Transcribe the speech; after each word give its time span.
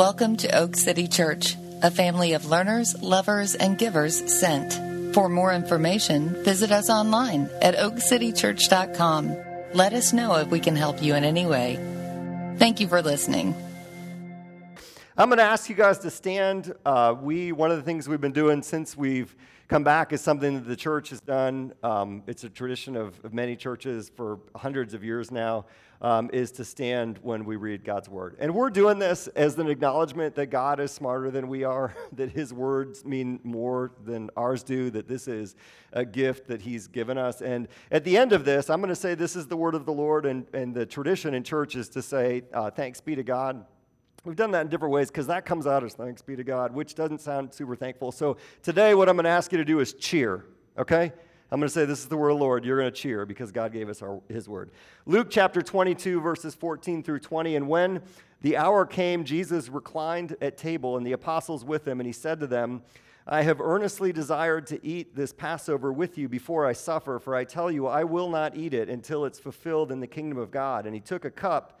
Welcome 0.00 0.38
to 0.38 0.48
Oak 0.56 0.76
City 0.76 1.06
Church, 1.08 1.56
a 1.82 1.90
family 1.90 2.32
of 2.32 2.46
learners, 2.46 2.98
lovers, 3.02 3.54
and 3.54 3.76
givers 3.76 4.34
sent. 4.34 4.72
For 5.14 5.28
more 5.28 5.52
information, 5.52 6.42
visit 6.42 6.72
us 6.72 6.88
online 6.88 7.50
at 7.60 7.74
oakcitychurch.com. 7.74 9.36
Let 9.74 9.92
us 9.92 10.14
know 10.14 10.36
if 10.36 10.48
we 10.48 10.58
can 10.58 10.74
help 10.74 11.02
you 11.02 11.14
in 11.14 11.22
any 11.22 11.44
way. 11.44 11.76
Thank 12.56 12.80
you 12.80 12.88
for 12.88 13.02
listening. 13.02 13.54
I'm 15.18 15.28
going 15.28 15.36
to 15.36 15.44
ask 15.44 15.68
you 15.68 15.74
guys 15.74 15.98
to 15.98 16.10
stand. 16.10 16.72
Uh, 16.86 17.14
we 17.20 17.52
one 17.52 17.70
of 17.70 17.76
the 17.76 17.82
things 17.82 18.08
we've 18.08 18.22
been 18.22 18.32
doing 18.32 18.62
since 18.62 18.96
we've 18.96 19.36
come 19.70 19.84
back 19.84 20.12
is 20.12 20.20
something 20.20 20.54
that 20.54 20.66
the 20.66 20.74
church 20.74 21.10
has 21.10 21.20
done. 21.20 21.72
Um, 21.84 22.24
it's 22.26 22.42
a 22.42 22.50
tradition 22.50 22.96
of, 22.96 23.24
of, 23.24 23.32
many 23.32 23.54
churches 23.54 24.10
for 24.16 24.40
hundreds 24.56 24.94
of 24.94 25.04
years 25.04 25.30
now. 25.30 25.64
Um, 26.02 26.30
is 26.32 26.50
to 26.52 26.64
stand 26.64 27.18
when 27.20 27.44
we 27.44 27.56
read 27.56 27.84
God's 27.84 28.08
word, 28.08 28.36
and 28.40 28.54
we're 28.54 28.70
doing 28.70 28.98
this 28.98 29.26
as 29.36 29.58
an 29.58 29.68
acknowledgement 29.68 30.34
that 30.36 30.46
God 30.46 30.80
is 30.80 30.90
smarter 30.90 31.30
than 31.30 31.46
we 31.46 31.62
are, 31.62 31.94
that 32.12 32.30
His 32.30 32.54
words 32.54 33.04
mean 33.04 33.38
more 33.44 33.92
than 34.02 34.30
ours 34.34 34.62
do, 34.62 34.88
that 34.92 35.08
this 35.08 35.28
is 35.28 35.56
a 35.92 36.06
gift 36.06 36.48
that 36.48 36.62
He's 36.62 36.86
given 36.86 37.18
us. 37.18 37.42
And 37.42 37.68
at 37.90 38.04
the 38.04 38.16
end 38.16 38.32
of 38.32 38.46
this, 38.46 38.70
I'm 38.70 38.80
going 38.80 38.88
to 38.88 38.96
say 38.96 39.14
this 39.14 39.36
is 39.36 39.46
the 39.46 39.58
word 39.58 39.74
of 39.74 39.84
the 39.84 39.92
Lord, 39.92 40.24
and, 40.24 40.46
and 40.54 40.74
the 40.74 40.86
tradition 40.86 41.34
in 41.34 41.44
church 41.44 41.76
is 41.76 41.90
to 41.90 42.00
say, 42.00 42.44
uh, 42.54 42.70
"Thanks 42.70 43.02
be 43.02 43.14
to 43.14 43.22
God." 43.22 43.66
We've 44.24 44.36
done 44.36 44.50
that 44.50 44.62
in 44.62 44.68
different 44.68 44.92
ways 44.92 45.08
because 45.08 45.26
that 45.28 45.46
comes 45.46 45.66
out 45.66 45.82
as 45.82 45.94
thanks 45.94 46.20
be 46.20 46.36
to 46.36 46.44
God, 46.44 46.74
which 46.74 46.94
doesn't 46.94 47.20
sound 47.20 47.54
super 47.54 47.74
thankful. 47.74 48.12
So 48.12 48.36
today, 48.62 48.94
what 48.94 49.08
I'm 49.08 49.16
going 49.16 49.24
to 49.24 49.30
ask 49.30 49.50
you 49.50 49.58
to 49.58 49.64
do 49.64 49.80
is 49.80 49.94
cheer, 49.94 50.44
okay? 50.76 51.12
I'm 51.50 51.58
going 51.58 51.68
to 51.68 51.72
say, 51.72 51.84
This 51.86 52.00
is 52.00 52.06
the 52.06 52.16
word 52.16 52.30
of 52.30 52.38
the 52.38 52.44
Lord. 52.44 52.64
You're 52.64 52.78
going 52.78 52.92
to 52.92 52.96
cheer 52.96 53.24
because 53.24 53.50
God 53.50 53.72
gave 53.72 53.88
us 53.88 54.02
our, 54.02 54.20
His 54.28 54.48
word. 54.48 54.70
Luke 55.06 55.28
chapter 55.30 55.62
22, 55.62 56.20
verses 56.20 56.54
14 56.54 57.02
through 57.02 57.20
20. 57.20 57.56
And 57.56 57.66
when 57.66 58.02
the 58.42 58.56
hour 58.56 58.86
came, 58.86 59.24
Jesus 59.24 59.68
reclined 59.68 60.36
at 60.40 60.56
table 60.56 60.96
and 60.96 61.06
the 61.06 61.12
apostles 61.12 61.64
with 61.64 61.86
him, 61.86 62.00
and 62.00 62.06
he 62.06 62.12
said 62.12 62.40
to 62.40 62.46
them, 62.46 62.82
I 63.26 63.42
have 63.42 63.60
earnestly 63.60 64.12
desired 64.12 64.66
to 64.68 64.84
eat 64.84 65.14
this 65.14 65.32
Passover 65.32 65.92
with 65.92 66.16
you 66.16 66.28
before 66.28 66.66
I 66.66 66.72
suffer, 66.72 67.18
for 67.18 67.34
I 67.34 67.44
tell 67.44 67.70
you, 67.70 67.86
I 67.86 68.04
will 68.04 68.30
not 68.30 68.56
eat 68.56 68.72
it 68.72 68.88
until 68.88 69.24
it's 69.24 69.38
fulfilled 69.38 69.92
in 69.92 70.00
the 70.00 70.06
kingdom 70.06 70.38
of 70.38 70.50
God. 70.50 70.86
And 70.86 70.94
he 70.94 71.00
took 71.00 71.24
a 71.24 71.30
cup. 71.30 71.80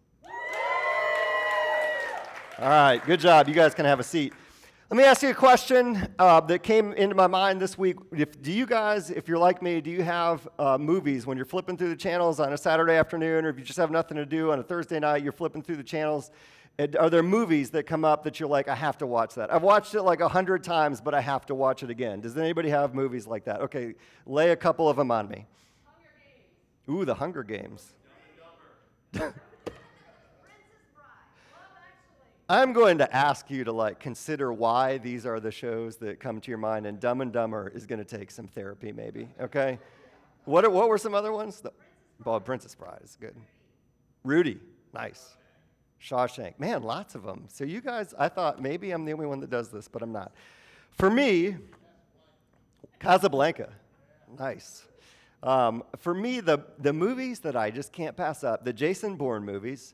All 2.59 2.67
right, 2.67 3.03
good 3.05 3.19
job. 3.21 3.47
You 3.47 3.53
guys 3.53 3.73
can 3.73 3.85
have 3.85 3.99
a 3.99 4.03
seat. 4.03 4.33
Let 4.89 4.97
me 4.97 5.05
ask 5.05 5.23
you 5.23 5.29
a 5.29 5.33
question 5.33 6.13
uh, 6.19 6.41
that 6.41 6.63
came 6.63 6.91
into 6.93 7.15
my 7.15 7.25
mind 7.25 7.61
this 7.61 7.77
week. 7.77 7.95
If, 8.11 8.41
do 8.41 8.51
you 8.51 8.65
guys, 8.65 9.09
if 9.09 9.29
you're 9.29 9.37
like 9.37 9.61
me, 9.61 9.79
do 9.79 9.89
you 9.89 10.03
have 10.03 10.47
uh, 10.59 10.77
movies 10.77 11.25
when 11.25 11.37
you're 11.37 11.45
flipping 11.45 11.77
through 11.77 11.89
the 11.89 11.95
channels 11.95 12.41
on 12.41 12.51
a 12.51 12.57
Saturday 12.57 12.95
afternoon, 12.95 13.45
or 13.45 13.49
if 13.49 13.57
you 13.57 13.63
just 13.63 13.79
have 13.79 13.89
nothing 13.89 14.17
to 14.17 14.25
do 14.25 14.51
on 14.51 14.59
a 14.59 14.63
Thursday 14.63 14.99
night, 14.99 15.23
you're 15.23 15.31
flipping 15.31 15.61
through 15.61 15.77
the 15.77 15.83
channels? 15.83 16.29
Are 16.99 17.09
there 17.09 17.23
movies 17.23 17.69
that 17.71 17.83
come 17.83 18.03
up 18.03 18.25
that 18.25 18.37
you're 18.39 18.49
like, 18.49 18.67
I 18.67 18.75
have 18.75 18.97
to 18.97 19.07
watch 19.07 19.35
that? 19.35 19.51
I've 19.51 19.63
watched 19.63 19.95
it 19.95 20.01
like 20.01 20.19
a 20.19 20.27
hundred 20.27 20.61
times, 20.61 20.99
but 20.99 21.13
I 21.13 21.21
have 21.21 21.45
to 21.45 21.55
watch 21.55 21.83
it 21.83 21.89
again. 21.89 22.19
Does 22.19 22.37
anybody 22.37 22.69
have 22.69 22.93
movies 22.93 23.25
like 23.25 23.45
that? 23.45 23.61
Okay, 23.61 23.95
lay 24.25 24.51
a 24.51 24.57
couple 24.57 24.89
of 24.89 24.97
them 24.97 25.09
on 25.09 25.29
me. 25.29 25.45
Ooh, 26.89 27.05
the 27.05 27.15
Hunger 27.15 27.43
Games. 27.43 27.93
I'm 32.51 32.73
going 32.73 32.97
to 32.97 33.15
ask 33.15 33.49
you 33.49 33.63
to 33.63 33.71
like 33.71 34.01
consider 34.01 34.51
why 34.51 34.97
these 34.97 35.25
are 35.25 35.39
the 35.39 35.51
shows 35.51 35.95
that 35.97 36.19
come 36.19 36.41
to 36.41 36.51
your 36.51 36.57
mind, 36.57 36.85
and 36.85 36.99
Dumb 36.99 37.21
and 37.21 37.31
Dumber 37.31 37.71
is 37.73 37.85
going 37.85 38.03
to 38.03 38.17
take 38.17 38.29
some 38.29 38.45
therapy, 38.45 38.91
maybe. 38.91 39.29
Okay. 39.39 39.79
What 40.43 40.69
what 40.69 40.89
were 40.89 40.97
some 40.97 41.15
other 41.15 41.31
ones? 41.31 41.61
The, 41.61 41.71
oh, 42.25 42.41
Princess 42.41 42.75
Bride 42.75 42.99
is 43.05 43.17
good. 43.21 43.37
Rudy, 44.25 44.59
nice. 44.93 45.37
Shawshank, 46.03 46.59
man, 46.59 46.83
lots 46.83 47.15
of 47.15 47.23
them. 47.23 47.45
So 47.47 47.63
you 47.63 47.79
guys, 47.79 48.13
I 48.19 48.27
thought 48.27 48.61
maybe 48.61 48.91
I'm 48.91 49.05
the 49.05 49.13
only 49.13 49.27
one 49.27 49.39
that 49.39 49.49
does 49.49 49.69
this, 49.69 49.87
but 49.87 50.01
I'm 50.01 50.11
not. 50.11 50.33
For 50.89 51.09
me, 51.09 51.55
Casablanca, 52.99 53.69
nice. 54.37 54.83
Um, 55.41 55.85
for 55.99 56.13
me, 56.13 56.41
the 56.41 56.65
the 56.79 56.91
movies 56.91 57.39
that 57.39 57.55
I 57.55 57.71
just 57.71 57.93
can't 57.93 58.17
pass 58.17 58.43
up, 58.43 58.65
the 58.65 58.73
Jason 58.73 59.15
Bourne 59.15 59.45
movies 59.45 59.93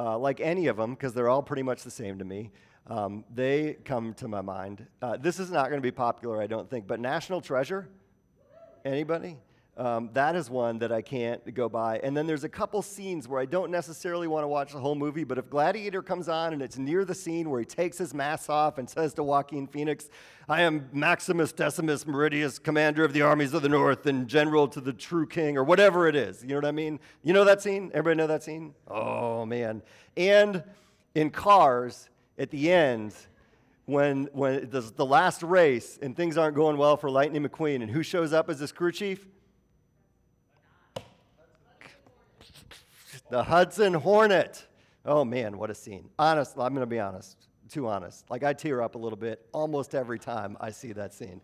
uh, 0.00 0.18
like 0.18 0.40
any 0.40 0.66
of 0.68 0.76
them, 0.78 0.94
because 0.94 1.12
they're 1.12 1.28
all 1.28 1.42
pretty 1.42 1.62
much 1.62 1.82
the 1.82 1.90
same 1.90 2.18
to 2.18 2.24
me, 2.24 2.50
um, 2.86 3.24
they 3.34 3.76
come 3.84 4.14
to 4.14 4.28
my 4.28 4.40
mind. 4.40 4.86
Uh, 5.02 5.16
this 5.18 5.38
is 5.38 5.50
not 5.50 5.64
going 5.68 5.76
to 5.76 5.82
be 5.82 5.90
popular, 5.90 6.40
I 6.40 6.46
don't 6.46 6.68
think, 6.70 6.86
but 6.86 7.00
National 7.00 7.40
Treasure? 7.40 7.86
Anybody? 8.84 9.36
Um, 9.80 10.10
that 10.12 10.36
is 10.36 10.50
one 10.50 10.78
that 10.80 10.92
I 10.92 11.00
can't 11.00 11.54
go 11.54 11.66
by. 11.66 12.00
And 12.02 12.14
then 12.14 12.26
there's 12.26 12.44
a 12.44 12.50
couple 12.50 12.82
scenes 12.82 13.26
where 13.26 13.40
I 13.40 13.46
don't 13.46 13.70
necessarily 13.70 14.28
want 14.28 14.44
to 14.44 14.48
watch 14.48 14.72
the 14.72 14.78
whole 14.78 14.94
movie, 14.94 15.24
but 15.24 15.38
if 15.38 15.48
Gladiator 15.48 16.02
comes 16.02 16.28
on 16.28 16.52
and 16.52 16.60
it's 16.60 16.76
near 16.76 17.02
the 17.02 17.14
scene 17.14 17.48
where 17.48 17.60
he 17.60 17.64
takes 17.64 17.96
his 17.96 18.12
mask 18.12 18.50
off 18.50 18.76
and 18.76 18.90
says 18.90 19.14
to 19.14 19.22
Joaquin 19.22 19.66
Phoenix, 19.66 20.10
I 20.50 20.60
am 20.60 20.90
Maximus 20.92 21.52
Decimus 21.52 22.04
Meridius, 22.04 22.62
commander 22.62 23.06
of 23.06 23.14
the 23.14 23.22
armies 23.22 23.54
of 23.54 23.62
the 23.62 23.70
north 23.70 24.04
and 24.04 24.28
general 24.28 24.68
to 24.68 24.82
the 24.82 24.92
true 24.92 25.26
king, 25.26 25.56
or 25.56 25.64
whatever 25.64 26.06
it 26.06 26.14
is. 26.14 26.42
You 26.42 26.50
know 26.50 26.56
what 26.56 26.66
I 26.66 26.72
mean? 26.72 27.00
You 27.22 27.32
know 27.32 27.44
that 27.44 27.62
scene? 27.62 27.90
Everybody 27.94 28.18
know 28.18 28.26
that 28.26 28.42
scene? 28.42 28.74
Oh, 28.86 29.46
man. 29.46 29.80
And 30.14 30.62
in 31.14 31.30
Cars, 31.30 32.10
at 32.38 32.50
the 32.50 32.70
end, 32.70 33.14
when, 33.86 34.28
when 34.34 34.68
the, 34.68 34.82
the 34.82 35.06
last 35.06 35.42
race 35.42 35.98
and 36.02 36.14
things 36.14 36.36
aren't 36.36 36.54
going 36.54 36.76
well 36.76 36.98
for 36.98 37.10
Lightning 37.10 37.48
McQueen, 37.48 37.80
and 37.80 37.90
who 37.90 38.02
shows 38.02 38.34
up 38.34 38.50
as 38.50 38.58
the 38.58 38.68
crew 38.68 38.92
chief? 38.92 39.26
The 43.30 43.44
Hudson 43.44 43.94
Hornet. 43.94 44.66
Oh 45.06 45.24
man, 45.24 45.56
what 45.56 45.70
a 45.70 45.74
scene. 45.74 46.10
Honest, 46.18 46.56
I'm 46.58 46.74
going 46.74 46.80
to 46.80 46.86
be 46.86 46.98
honest, 46.98 47.46
too 47.68 47.86
honest. 47.86 48.28
Like 48.28 48.42
I 48.42 48.52
tear 48.52 48.82
up 48.82 48.96
a 48.96 48.98
little 48.98 49.16
bit 49.16 49.46
almost 49.52 49.94
every 49.94 50.18
time 50.18 50.56
I 50.60 50.72
see 50.72 50.92
that 50.94 51.14
scene. 51.14 51.40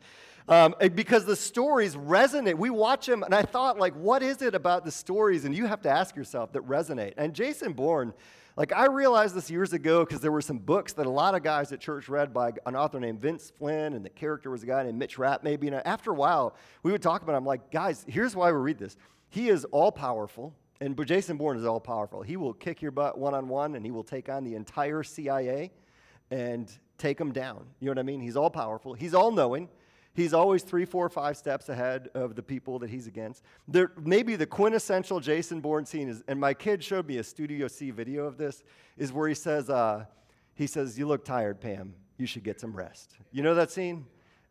Um, 0.49 0.75
because 0.95 1.25
the 1.25 1.37
stories 1.37 1.95
resonate. 1.95 2.57
We 2.57 2.71
watch 2.71 3.07
them, 3.07 3.23
and 3.23 3.35
I 3.35 3.43
thought, 3.43 3.79
like, 3.79 3.95
what 3.95 4.23
is 4.25 4.43
it 4.43 4.55
about 4.55 4.85
the 4.85 4.91
stories? 4.91 5.45
And 5.45 5.55
you 5.55 5.67
have 5.67 5.81
to 5.83 5.89
ask 5.89 6.17
yourself 6.17 6.53
that 6.53 6.67
resonate. 6.67 7.15
And 7.17 7.35
Jason 7.35 7.73
Bourne, 7.73 8.13
like, 8.57 8.73
I 8.73 8.87
realized 8.87 9.37
this 9.37 9.51
years 9.51 9.73
ago 9.73 10.05
because 10.05 10.21
there 10.21 10.33
were 10.33 10.43
some 10.43 10.59
books 10.59 10.93
that 10.95 11.07
a 11.07 11.11
lot 11.11 11.37
of 11.37 11.43
guys 11.45 11.73
at 11.73 11.81
church 11.81 12.09
read 12.09 12.35
by 12.35 12.53
an 12.65 12.75
author 12.75 12.99
named 12.99 13.21
Vince 13.21 13.53
Flynn, 13.59 13.95
and 13.95 14.05
the 14.05 14.11
character 14.11 14.51
was 14.51 14.65
a 14.65 14.67
guy 14.67 14.83
named 14.83 14.99
Mitch 14.99 15.19
Rapp, 15.19 15.45
maybe. 15.45 15.69
And 15.69 15.77
after 15.87 16.11
a 16.11 16.15
while, 16.15 16.57
we 16.83 16.91
would 16.91 17.03
talk 17.03 17.23
about 17.23 17.35
it. 17.35 17.39
I'm 17.39 17.47
like, 17.47 17.71
guys, 17.71 18.05
here's 18.09 18.35
why 18.35 18.51
we 18.51 18.59
read 18.59 18.79
this. 18.79 18.97
He 19.29 19.49
is 19.49 19.65
all 19.67 19.93
powerful. 19.93 20.53
And 20.81 21.07
Jason 21.07 21.37
Bourne 21.37 21.59
is 21.59 21.65
all 21.65 21.81
powerful. 21.81 22.23
He 22.23 22.37
will 22.37 22.53
kick 22.53 22.83
your 22.83 22.91
butt 22.91 23.19
one 23.19 23.35
on 23.35 23.49
one 23.49 23.77
and 23.77 23.85
he 23.85 23.91
will 23.91 24.05
take 24.05 24.29
on 24.29 24.45
the 24.45 24.55
entire 24.55 25.03
CIA 25.03 25.71
and 26.31 26.71
take 26.99 27.19
them 27.19 27.33
down. 27.33 27.65
You 27.81 27.87
know 27.87 27.93
what 27.93 27.99
I 27.99 28.03
mean? 28.03 28.21
He's 28.21 28.37
all 28.37 28.51
powerful. 28.51 28.95
He's 28.95 29.15
all 29.15 29.31
knowing. 29.31 29.69
He's 30.17 30.33
always 30.33 30.63
three, 30.63 30.87
four, 30.87 31.11
five 31.11 31.37
steps 31.37 31.69
ahead 31.69 32.09
of 32.15 32.35
the 32.37 32.43
people 32.43 32.79
that 32.79 32.89
he's 32.89 33.07
against. 33.07 33.43
There, 33.69 33.93
maybe 34.03 34.35
the 34.35 34.47
quintessential 34.47 35.21
Jason 35.21 35.61
Bourne 35.61 35.85
scene 35.85 36.09
is, 36.09 36.25
and 36.27 36.41
my 36.41 36.55
kid 36.55 36.83
showed 36.83 37.07
me 37.07 37.19
a 37.19 37.23
Studio 37.23 37.69
C 37.69 37.91
video 37.91 38.25
of 38.25 38.39
this, 38.39 38.65
is 38.97 39.13
where 39.13 39.29
he 39.29 39.35
says, 39.35 39.69
uh, 39.69 40.07
he 40.55 40.67
says, 40.67 40.99
"You 40.99 41.07
look 41.07 41.23
tired, 41.23 41.61
Pam. 41.61 41.95
You 42.17 42.27
should 42.27 42.45
get 42.45 42.59
some 42.63 42.75
rest." 42.75 43.15
You 43.31 43.43
know 43.43 43.55
that 43.57 43.71
scene? 43.71 44.07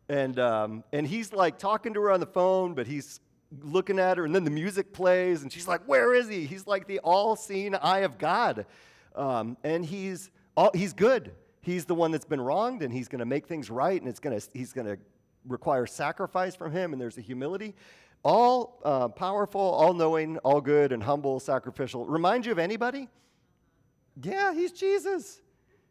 And 0.08 0.38
um, 0.38 0.84
and 0.92 1.04
he's 1.04 1.32
like 1.32 1.58
talking 1.58 1.92
to 1.94 2.00
her 2.02 2.12
on 2.12 2.20
the 2.20 2.26
phone, 2.26 2.74
but 2.74 2.86
he's 2.86 3.18
looking 3.62 3.98
at 3.98 4.16
her, 4.16 4.24
and 4.24 4.34
then 4.34 4.44
the 4.44 4.50
music 4.50 4.92
plays, 4.92 5.42
and 5.42 5.52
she's 5.52 5.68
like, 5.68 5.82
Where 5.86 6.14
is 6.14 6.28
he? 6.28 6.46
He's 6.46 6.66
like 6.66 6.86
the 6.86 6.98
all 7.00 7.36
seeing 7.36 7.74
eye 7.74 8.00
of 8.00 8.18
God. 8.18 8.66
Um, 9.14 9.56
and 9.64 9.84
he's, 9.84 10.30
all, 10.56 10.70
he's 10.74 10.92
good. 10.92 11.32
He's 11.60 11.84
the 11.84 11.94
one 11.94 12.10
that's 12.10 12.24
been 12.24 12.40
wronged, 12.40 12.82
and 12.82 12.92
he's 12.92 13.08
going 13.08 13.18
to 13.20 13.26
make 13.26 13.46
things 13.46 13.70
right, 13.70 14.00
and 14.00 14.08
it's 14.08 14.20
gonna, 14.20 14.40
he's 14.52 14.72
going 14.72 14.86
to 14.86 14.98
require 15.48 15.86
sacrifice 15.86 16.54
from 16.54 16.72
him, 16.72 16.92
and 16.92 17.00
there's 17.00 17.18
a 17.18 17.22
humility. 17.22 17.74
All 18.22 18.80
uh, 18.84 19.08
powerful, 19.08 19.60
all 19.60 19.94
knowing, 19.94 20.38
all 20.38 20.60
good, 20.60 20.92
and 20.92 21.02
humble, 21.02 21.40
sacrificial. 21.40 22.06
Remind 22.06 22.46
you 22.46 22.52
of 22.52 22.58
anybody? 22.58 23.08
Yeah, 24.22 24.54
he's 24.54 24.72
Jesus. 24.72 25.40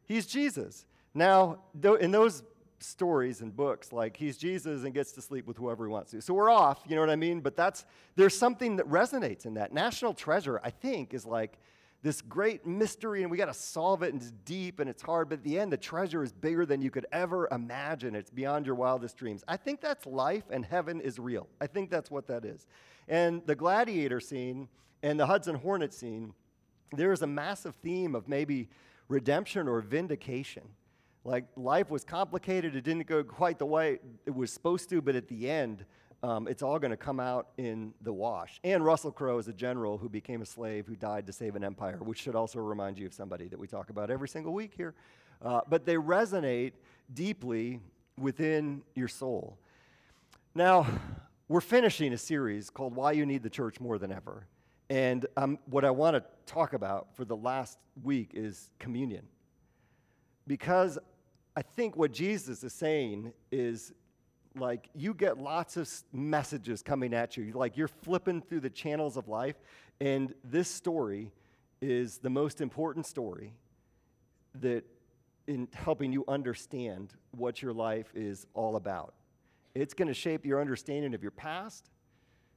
He's 0.05 0.25
Jesus. 0.25 0.85
Now, 1.13 1.59
in 1.99 2.11
those 2.11 2.43
stories 2.79 3.41
and 3.41 3.55
books 3.55 3.91
like 3.91 4.17
he's 4.17 4.37
Jesus 4.37 4.83
and 4.83 4.93
gets 4.93 5.11
to 5.13 5.21
sleep 5.21 5.47
with 5.47 5.57
whoever 5.57 5.85
he 5.85 5.91
wants 5.91 6.11
to. 6.11 6.21
So 6.21 6.33
we're 6.33 6.49
off, 6.49 6.81
you 6.87 6.95
know 6.95 7.01
what 7.01 7.09
I 7.09 7.15
mean? 7.15 7.39
But 7.39 7.55
that's 7.55 7.85
there's 8.15 8.37
something 8.37 8.75
that 8.77 8.87
resonates 8.89 9.45
in 9.45 9.55
that. 9.55 9.73
National 9.73 10.13
Treasure, 10.13 10.59
I 10.63 10.69
think, 10.69 11.13
is 11.13 11.25
like 11.25 11.57
this 12.05 12.21
great 12.21 12.67
mystery 12.67 13.23
and 13.23 13.31
we 13.31 13.37
got 13.37 13.47
to 13.47 13.53
solve 13.53 14.03
it 14.03 14.13
and 14.13 14.21
it's 14.21 14.31
deep 14.45 14.79
and 14.79 14.89
it's 14.89 15.01
hard, 15.01 15.27
but 15.27 15.39
at 15.39 15.43
the 15.43 15.57
end, 15.57 15.73
the 15.73 15.77
treasure 15.77 16.21
is 16.21 16.31
bigger 16.31 16.65
than 16.65 16.81
you 16.81 16.91
could 16.91 17.07
ever 17.11 17.47
imagine. 17.51 18.15
It's 18.15 18.29
beyond 18.29 18.67
your 18.67 18.75
wildest 18.75 19.17
dreams. 19.17 19.43
I 19.47 19.57
think 19.57 19.81
that's 19.81 20.05
life 20.05 20.43
and 20.51 20.63
heaven 20.63 21.01
is 21.01 21.17
real. 21.17 21.47
I 21.59 21.67
think 21.67 21.89
that's 21.89 22.11
what 22.11 22.27
that 22.27 22.45
is. 22.45 22.67
And 23.07 23.41
the 23.47 23.55
gladiator 23.55 24.19
scene 24.19 24.67
and 25.01 25.19
the 25.19 25.25
Hudson 25.25 25.55
Hornet 25.55 25.93
scene, 25.93 26.33
there 26.95 27.11
is 27.11 27.23
a 27.23 27.27
massive 27.27 27.73
theme 27.75 28.13
of 28.13 28.27
maybe 28.27 28.69
redemption 29.07 29.67
or 29.67 29.81
vindication. 29.81 30.63
Like 31.25 31.45
life 31.57 31.89
was 31.89 32.03
complicated, 32.03 32.75
it 32.75 32.83
didn't 32.83 33.07
go 33.07 33.23
quite 33.23 33.59
the 33.59 33.65
way 33.65 33.99
it 34.27 34.33
was 34.33 34.53
supposed 34.53 34.89
to, 34.91 35.01
but 35.01 35.15
at 35.15 35.27
the 35.27 35.49
end, 35.49 35.83
um, 36.21 36.47
it's 36.47 36.61
all 36.61 36.77
going 36.79 36.91
to 36.91 36.97
come 36.97 37.19
out 37.19 37.47
in 37.57 37.93
the 38.01 38.13
wash. 38.13 38.59
And 38.63 38.85
Russell 38.85 39.11
Crowe 39.11 39.39
is 39.39 39.47
a 39.47 39.53
general 39.53 39.97
who 39.97 40.07
became 40.07 40.41
a 40.41 40.45
slave 40.45 40.85
who 40.85 40.95
died 40.95 41.25
to 41.27 41.33
save 41.33 41.55
an 41.55 41.63
empire, 41.63 41.97
which 41.99 42.19
should 42.19 42.35
also 42.35 42.59
remind 42.59 42.99
you 42.99 43.07
of 43.07 43.13
somebody 43.13 43.47
that 43.47 43.59
we 43.59 43.67
talk 43.67 43.89
about 43.89 44.09
every 44.09 44.27
single 44.27 44.53
week 44.53 44.73
here. 44.77 44.93
Uh, 45.41 45.61
but 45.67 45.85
they 45.85 45.95
resonate 45.95 46.73
deeply 47.13 47.79
within 48.19 48.81
your 48.93 49.07
soul. 49.07 49.57
Now, 50.53 50.87
we're 51.47 51.61
finishing 51.61 52.13
a 52.13 52.17
series 52.17 52.69
called 52.69 52.95
Why 52.95 53.11
You 53.11 53.25
Need 53.25 53.43
the 53.43 53.49
Church 53.49 53.79
More 53.79 53.97
Than 53.97 54.11
Ever. 54.11 54.47
And 54.89 55.25
um, 55.37 55.59
what 55.65 55.83
I 55.83 55.91
want 55.91 56.15
to 56.15 56.23
talk 56.45 56.73
about 56.73 57.15
for 57.15 57.25
the 57.25 57.35
last 57.35 57.77
week 58.03 58.31
is 58.33 58.69
communion. 58.79 59.27
Because 60.47 60.97
I 61.55 61.61
think 61.61 61.95
what 61.95 62.11
Jesus 62.11 62.63
is 62.63 62.73
saying 62.73 63.31
is 63.51 63.93
like 64.57 64.89
you 64.95 65.13
get 65.13 65.37
lots 65.37 65.77
of 65.77 65.89
messages 66.11 66.81
coming 66.81 67.13
at 67.13 67.37
you. 67.37 67.51
Like 67.53 67.77
you're 67.77 67.87
flipping 67.87 68.41
through 68.41 68.61
the 68.61 68.69
channels 68.69 69.17
of 69.17 69.27
life, 69.27 69.55
and 69.99 70.33
this 70.43 70.69
story 70.69 71.31
is 71.81 72.17
the 72.17 72.29
most 72.29 72.61
important 72.61 73.05
story 73.05 73.53
that 74.61 74.83
in 75.47 75.67
helping 75.73 76.11
you 76.11 76.23
understand 76.27 77.13
what 77.31 77.61
your 77.61 77.73
life 77.73 78.11
is 78.15 78.47
all 78.53 78.77
about. 78.77 79.13
It's 79.75 79.93
going 79.93 80.07
to 80.07 80.13
shape 80.13 80.45
your 80.45 80.59
understanding 80.59 81.13
of 81.13 81.21
your 81.21 81.31
past, 81.31 81.89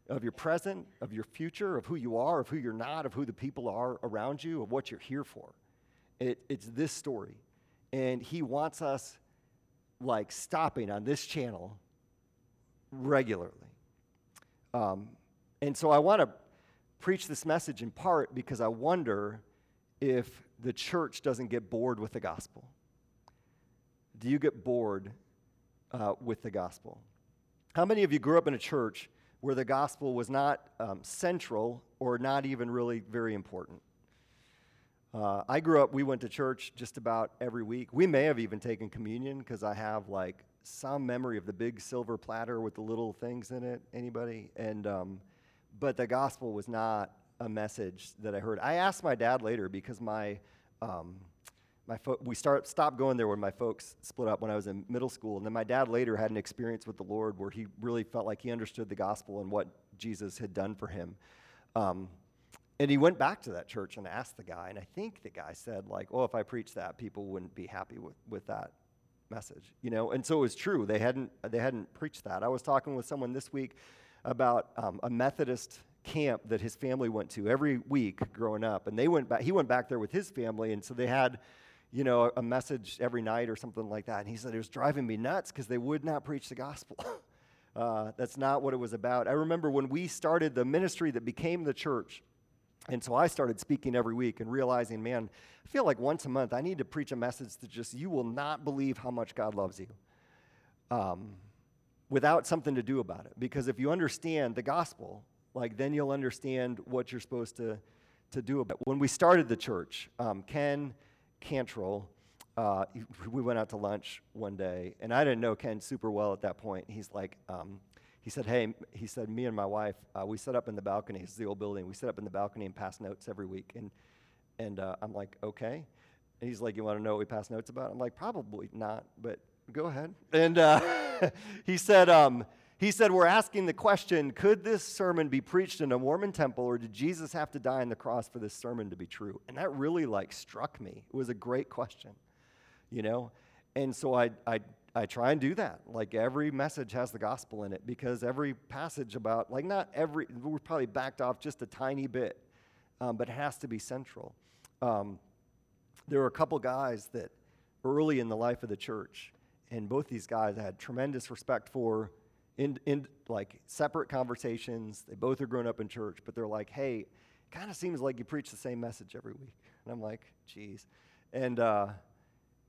of 0.09 0.23
your 0.23 0.33
present, 0.33 0.87
of 1.01 1.13
your 1.13 1.25
future, 1.25 1.77
of 1.77 1.85
who 1.85 1.97
you 1.97 2.17
are, 2.17 2.41
of 2.41 2.49
who 2.49 2.57
you're 2.57 2.73
not, 2.73 3.05
of 3.05 3.13
who 3.13 3.27
the 3.27 3.33
people 3.33 3.69
are 3.69 3.99
around 4.03 4.43
you, 4.43 4.63
of 4.63 4.73
what 4.73 4.91
you're 4.91 5.01
here 5.01 5.25
for. 5.25 5.51
It, 6.21 6.39
it's 6.49 6.67
this 6.67 6.93
story. 6.93 7.35
And 7.93 8.23
he 8.23 8.43
wants 8.43 8.83
us 8.83 9.17
like 10.01 10.31
stopping 10.31 10.91
on 10.91 11.05
this 11.05 11.25
channel 11.25 11.77
regularly. 12.93 13.53
Um, 14.75 15.09
and 15.61 15.77
so 15.77 15.91
I 15.91 15.99
want 15.99 16.21
to 16.21 16.29
preach 17.01 17.29
this 17.29 17.45
message 17.47 17.83
in 17.83 17.91
part 17.91 18.35
because 18.35 18.61
I 18.61 18.69
wonder 18.69 19.41
if 20.01 20.45
the 20.61 20.73
church 20.73 21.23
doesn't 21.23 21.49
get 21.49 21.71
bored 21.71 21.99
with 21.99 22.13
the 22.13 22.21
gospel. 22.21 22.65
Do 24.19 24.29
you 24.29 24.39
get 24.39 24.65
bored 24.65 25.13
uh, 25.93 26.15
with 26.21 26.43
the 26.43 26.51
gospel? 26.51 27.01
How 27.75 27.85
many 27.85 28.03
of 28.03 28.13
you 28.13 28.19
grew 28.19 28.39
up 28.39 28.49
in 28.49 28.55
a 28.55 28.59
church 28.59 29.09
where 29.41 29.55
the 29.55 29.65
gospel 29.65 30.15
was 30.15 30.29
not 30.29 30.69
um, 30.81 31.01
central 31.03 31.83
or 32.01 32.19
not 32.19 32.45
even 32.45 32.71
really 32.71 33.03
very 33.11 33.35
important? 33.35 33.81
Uh, 35.19 35.43
I 35.49 35.59
grew 35.59 35.83
up, 35.83 35.93
we 35.93 36.05
went 36.05 36.21
to 36.21 36.29
church 36.29 36.73
just 36.77 36.97
about 36.97 37.33
every 37.41 37.65
week. 37.65 37.89
We 37.93 38.07
may 38.07 38.23
have 38.25 38.39
even 38.39 38.61
taken 38.61 38.89
communion 38.89 39.39
because 39.39 39.65
I 39.65 39.75
have 39.75 40.09
like 40.09 40.45
some 40.63 41.05
memory 41.05 41.37
of 41.37 41.45
the 41.45 41.53
big 41.53 41.81
silver 41.81 42.17
platter 42.17 42.61
with 42.61 42.77
the 42.77 42.83
little 42.83 43.13
things 43.15 43.51
in 43.51 43.65
it. 43.65 43.81
Anybody? 43.93 44.51
And 44.55 44.87
um, 44.87 45.21
but 45.81 45.97
the 45.97 46.07
gospel 46.07 46.53
was 46.53 46.69
not 46.69 47.11
a 47.41 47.49
message 47.49 48.11
that 48.21 48.33
I 48.33 48.39
heard. 48.39 48.61
I 48.61 48.75
asked 48.75 49.03
my 49.03 49.17
dad 49.17 49.43
later 49.43 49.69
because 49.69 50.01
my 50.01 50.39
um, 50.83 51.17
my 51.89 51.97
fo- 51.97 52.19
we 52.23 52.37
start 52.37 52.69
stopped 52.69 52.97
going 52.97 53.17
there 53.17 53.27
when 53.27 53.41
my 53.41 53.51
folks 53.51 53.97
split 54.03 54.29
up 54.29 54.41
when 54.41 54.53
I 54.53 54.55
was 54.55 54.69
in 54.69 54.85
middle 54.89 55.09
school, 55.09 55.37
and 55.37 55.45
then 55.45 55.53
my 55.53 55.65
dad 55.65 55.89
later 55.89 56.17
had 56.17 56.31
an 56.31 56.37
experience 56.37 56.87
with 56.87 56.97
the 56.97 57.03
Lord 57.03 57.37
where 57.39 57.51
he 57.51 57.67
really 57.81 58.05
felt 58.05 58.25
like 58.25 58.41
he 58.41 58.53
understood 58.53 58.89
the 58.89 58.95
gospel 58.95 59.41
and 59.41 59.51
what 59.51 59.67
Jesus 59.99 60.39
had 60.39 60.55
done 60.55 60.77
for 60.77 60.87
him. 60.87 61.17
Um, 61.75 62.09
and 62.81 62.91
he 62.91 62.99
went 62.99 63.19
back 63.19 63.43
to 63.43 63.53
that 63.53 63.69
church 63.69 63.97
and 63.97 64.07
asked 64.07 64.37
the 64.37 64.45
guy, 64.45 64.69
and 64.69 64.79
I 64.79 64.87
think 64.95 65.23
the 65.23 65.31
guy 65.31 65.53
said 65.53 65.87
like, 65.89 66.09
"Oh, 66.13 66.25
if 66.25 66.35
I 66.35 66.43
preach 66.43 66.75
that, 66.75 66.99
people 66.99 67.27
wouldn't 67.27 67.55
be 67.55 67.67
happy 67.67 67.99
with 67.99 68.17
with 68.29 68.47
that." 68.47 68.73
message, 69.31 69.75
you 69.83 69.91
know. 69.91 70.11
And 70.11 70.25
so 70.25 70.39
it 70.39 70.41
was 70.41 70.55
true. 70.55 70.87
They 70.87 70.99
hadn't 70.99 71.31
they 71.43 71.59
hadn't 71.59 71.93
preached 71.95 72.25
that. 72.25 72.43
I 72.43 72.49
was 72.49 72.63
talking 72.63 72.95
with 72.95 73.07
someone 73.07 73.33
this 73.33 73.53
week 73.53 73.77
about 74.25 74.71
um, 74.77 75.01
a 75.03 75.11
Methodist 75.11 75.81
camp 76.05 76.43
that 76.47 76.61
his 76.61 76.77
family 76.77 77.09
went 77.09 77.31
to 77.31 77.49
every 77.49 77.81
week 77.89 78.21
growing 78.33 78.65
up, 78.65 78.87
and 78.87 78.99
they 78.99 79.09
went 79.09 79.29
back. 79.29 79.43
He 79.43 79.53
went 79.53 79.69
back 79.69 79.89
there 79.89 79.99
with 79.99 80.13
his 80.13 80.31
family, 80.31 80.73
and 80.73 80.85
so 80.85 80.95
they 80.95 81.07
had. 81.07 81.39
You 81.91 82.05
know, 82.05 82.31
a 82.37 82.43
message 82.43 82.99
every 83.01 83.23
night 83.23 83.49
or 83.49 83.57
something 83.57 83.89
like 83.89 84.05
that. 84.05 84.21
And 84.21 84.29
he 84.29 84.37
said 84.37 84.53
it 84.53 84.59
was 84.59 84.69
driving 84.69 85.07
me 85.07 85.17
nuts 85.17 85.51
because 85.51 85.69
they 85.69 85.79
would 85.79 86.05
not 86.05 86.23
preach 86.23 86.51
the 86.51 86.55
gospel. 86.55 86.99
uh, 87.77 88.13
that's 88.19 88.37
not 88.37 88.61
what 88.61 88.75
it 88.75 88.77
was 88.77 88.93
about. 88.93 89.27
I 89.27 89.33
remember 89.33 89.71
when 89.71 89.89
we 89.89 90.07
started 90.07 90.55
the 90.55 90.67
ministry 90.67 91.11
that 91.13 91.25
became 91.25 91.65
the 91.65 91.73
church, 91.73 92.23
and 92.89 93.03
so 93.03 93.15
I 93.15 93.27
started 93.27 93.61
speaking 93.61 93.95
every 93.95 94.15
week 94.15 94.41
and 94.41 94.51
realizing, 94.51 95.03
man, 95.03 95.29
I 95.65 95.69
feel 95.69 95.85
like 95.85 95.99
once 95.99 96.25
a 96.25 96.29
month 96.29 96.53
I 96.53 96.61
need 96.61 96.79
to 96.79 96.85
preach 96.85 97.13
a 97.13 97.17
message 97.17 97.57
that 97.57 97.71
just, 97.71 97.95
you 97.95 98.09
will 98.09 98.25
not 98.25 98.65
believe 98.65 98.99
how 98.99 99.11
much 99.11 99.35
God 99.35 99.55
loves 99.55 99.79
you 99.79 99.89
um, 100.91 101.35
without 102.09 102.47
something 102.47 102.75
to 102.75 102.83
do 102.83 103.01
about 103.01 103.27
it. 103.27 103.33
Because 103.39 103.69
if 103.69 103.79
you 103.79 103.91
understand 103.91 104.55
the 104.55 104.63
gospel, 104.63 105.23
like 105.55 105.77
then 105.77 105.93
you'll 105.93 106.11
understand 106.11 106.79
what 106.85 107.13
you're 107.13 107.21
supposed 107.21 107.57
to, 107.57 107.79
to 108.31 108.43
do 108.43 108.61
about 108.61 108.79
it. 108.81 108.87
When 108.87 108.99
we 108.99 109.09
started 109.09 109.49
the 109.49 109.57
church, 109.57 110.09
um, 110.19 110.43
Ken 110.43 110.95
Cantrell, 111.41 112.09
uh, 112.57 112.87
we 113.31 113.43
went 113.43 113.59
out 113.59 113.69
to 113.69 113.77
lunch 113.77 114.23
one 114.33 114.57
day, 114.57 114.95
and 115.01 115.15
I 115.15 115.23
didn't 115.23 115.41
know 115.41 115.55
Ken 115.55 115.81
super 115.81 116.11
well 116.11 116.33
at 116.33 116.41
that 116.43 116.57
point. 116.57 116.87
He's 116.89 117.11
like, 117.13 117.37
um, 117.49 117.81
he 118.29 118.31
said, 118.31 118.45
Hey, 118.45 118.75
he 118.93 119.07
said, 119.07 119.31
me 119.31 119.47
and 119.47 119.57
my 119.57 119.65
wife, 119.65 119.95
uh, 120.15 120.27
we 120.27 120.37
set 120.37 120.55
up 120.55 120.69
in 120.69 120.77
the 120.77 120.83
balcony. 120.83 121.21
It's 121.21 121.35
the 121.37 121.47
old 121.47 121.59
building. 121.59 121.87
We 121.87 121.95
set 121.95 122.11
up 122.11 122.19
in 122.19 122.27
the 122.27 122.31
balcony 122.31 122.67
and 122.67 122.77
pass 122.77 123.01
notes 123.01 123.27
every 123.27 123.47
week. 123.47 123.73
And, 123.75 123.91
and 124.59 124.79
uh, 124.79 124.97
I'm 125.01 125.15
like, 125.15 125.39
Okay. 125.43 125.87
And 126.43 126.49
he's 126.51 126.61
like, 126.61 126.77
You 126.77 126.85
want 126.85 126.99
to 126.99 127.03
know 127.03 127.13
what 127.13 127.21
we 127.21 127.25
pass 127.25 127.49
notes 127.49 127.71
about? 127.71 127.91
I'm 127.91 127.99
like, 127.99 128.17
Probably 128.17 128.69
not, 128.75 129.07
but 129.17 129.39
go 129.73 129.87
ahead. 129.87 130.13
And 130.31 130.59
uh, 130.59 130.79
he 131.65 131.79
said, 131.79 132.11
um, 132.11 132.45
he 132.77 132.91
said, 132.91 133.13
We're 133.13 133.25
asking 133.25 133.65
the 133.65 133.73
question 133.73 134.33
could 134.33 134.63
this 134.63 134.85
sermon 134.85 135.31
be 135.31 135.41
preached 135.41 135.81
in 135.81 135.91
a 135.91 135.99
Mormon 135.99 136.33
temple, 136.33 136.65
or 136.65 136.77
did 136.77 136.93
Jesus 136.93 137.33
have 137.33 137.51
to 137.53 137.59
die 137.59 137.81
on 137.81 137.89
the 137.89 137.97
cross 137.97 138.29
for 138.29 138.41
this 138.41 138.53
sermon 138.53 138.91
to 138.91 138.97
be 138.97 139.07
true? 139.07 139.41
And 139.49 139.57
that 139.57 139.73
really 139.73 140.05
like 140.05 140.35
struck 140.35 140.79
me. 140.83 141.03
It 141.09 141.17
was 141.17 141.31
a 141.31 141.35
great 141.35 141.71
question, 141.71 142.11
you 142.91 143.01
know? 143.01 143.31
And 143.75 143.97
so 143.97 144.13
I, 144.13 144.33
I 144.47 144.61
I 144.95 145.07
try 145.07 145.33
and 145.33 145.41
do 145.41 145.55
that. 145.55 145.81
Like 145.87 146.15
every 146.15 146.51
message 146.51 146.93
has 146.93 147.11
the 147.11 147.19
gospel 147.19 147.65
in 147.65 147.73
it 147.73 147.83
because 147.87 148.23
every 148.23 148.55
passage 148.55 149.17
about, 149.17 149.51
like, 149.51 149.65
not 149.65 149.89
every, 149.95 150.27
we're 150.43 150.59
probably 150.59 150.87
backed 150.87 151.21
off 151.21 151.41
just 151.41 151.63
a 151.63 151.67
tiny 151.67 152.07
bit, 152.07 152.39
um, 153.01 153.17
but 153.17 153.29
it 153.29 153.33
has 153.33 153.59
to 153.59 153.69
be 153.69 153.79
central. 153.79 154.35
Um, 154.83 155.19
there 156.09 156.21
were 156.21 156.27
a 156.27 156.31
couple 156.33 156.59
guys 156.59 157.09
that 157.13 157.31
early 157.85 158.19
in 158.19 158.29
the 158.29 158.37
life 158.37 158.63
of 158.63 158.69
the 158.69 158.77
church, 158.77 159.33
and 159.71 159.89
both 159.89 160.09
these 160.09 160.27
guys 160.27 160.59
I 160.59 160.63
had 160.63 160.79
tremendous 160.79 161.31
respect 161.31 161.69
for 161.69 162.11
in, 162.57 162.79
in 162.87 163.07
like 163.29 163.61
separate 163.67 164.09
conversations. 164.09 165.05
They 165.07 165.15
both 165.15 165.41
are 165.41 165.47
grown 165.47 165.67
up 165.67 165.81
in 165.81 165.89
church, 165.89 166.19
but 166.25 166.35
they're 166.35 166.47
like, 166.47 166.71
hey, 166.71 167.07
kind 167.51 167.71
of 167.71 167.77
seems 167.77 168.01
like 168.01 168.19
you 168.19 168.25
preach 168.25 168.51
the 168.51 168.57
same 168.57 168.81
message 168.81 169.15
every 169.15 169.35
week. 169.35 169.55
And 169.85 169.93
I'm 169.93 170.01
like, 170.01 170.23
geez. 170.47 170.87
And, 171.33 171.61
uh, 171.61 171.89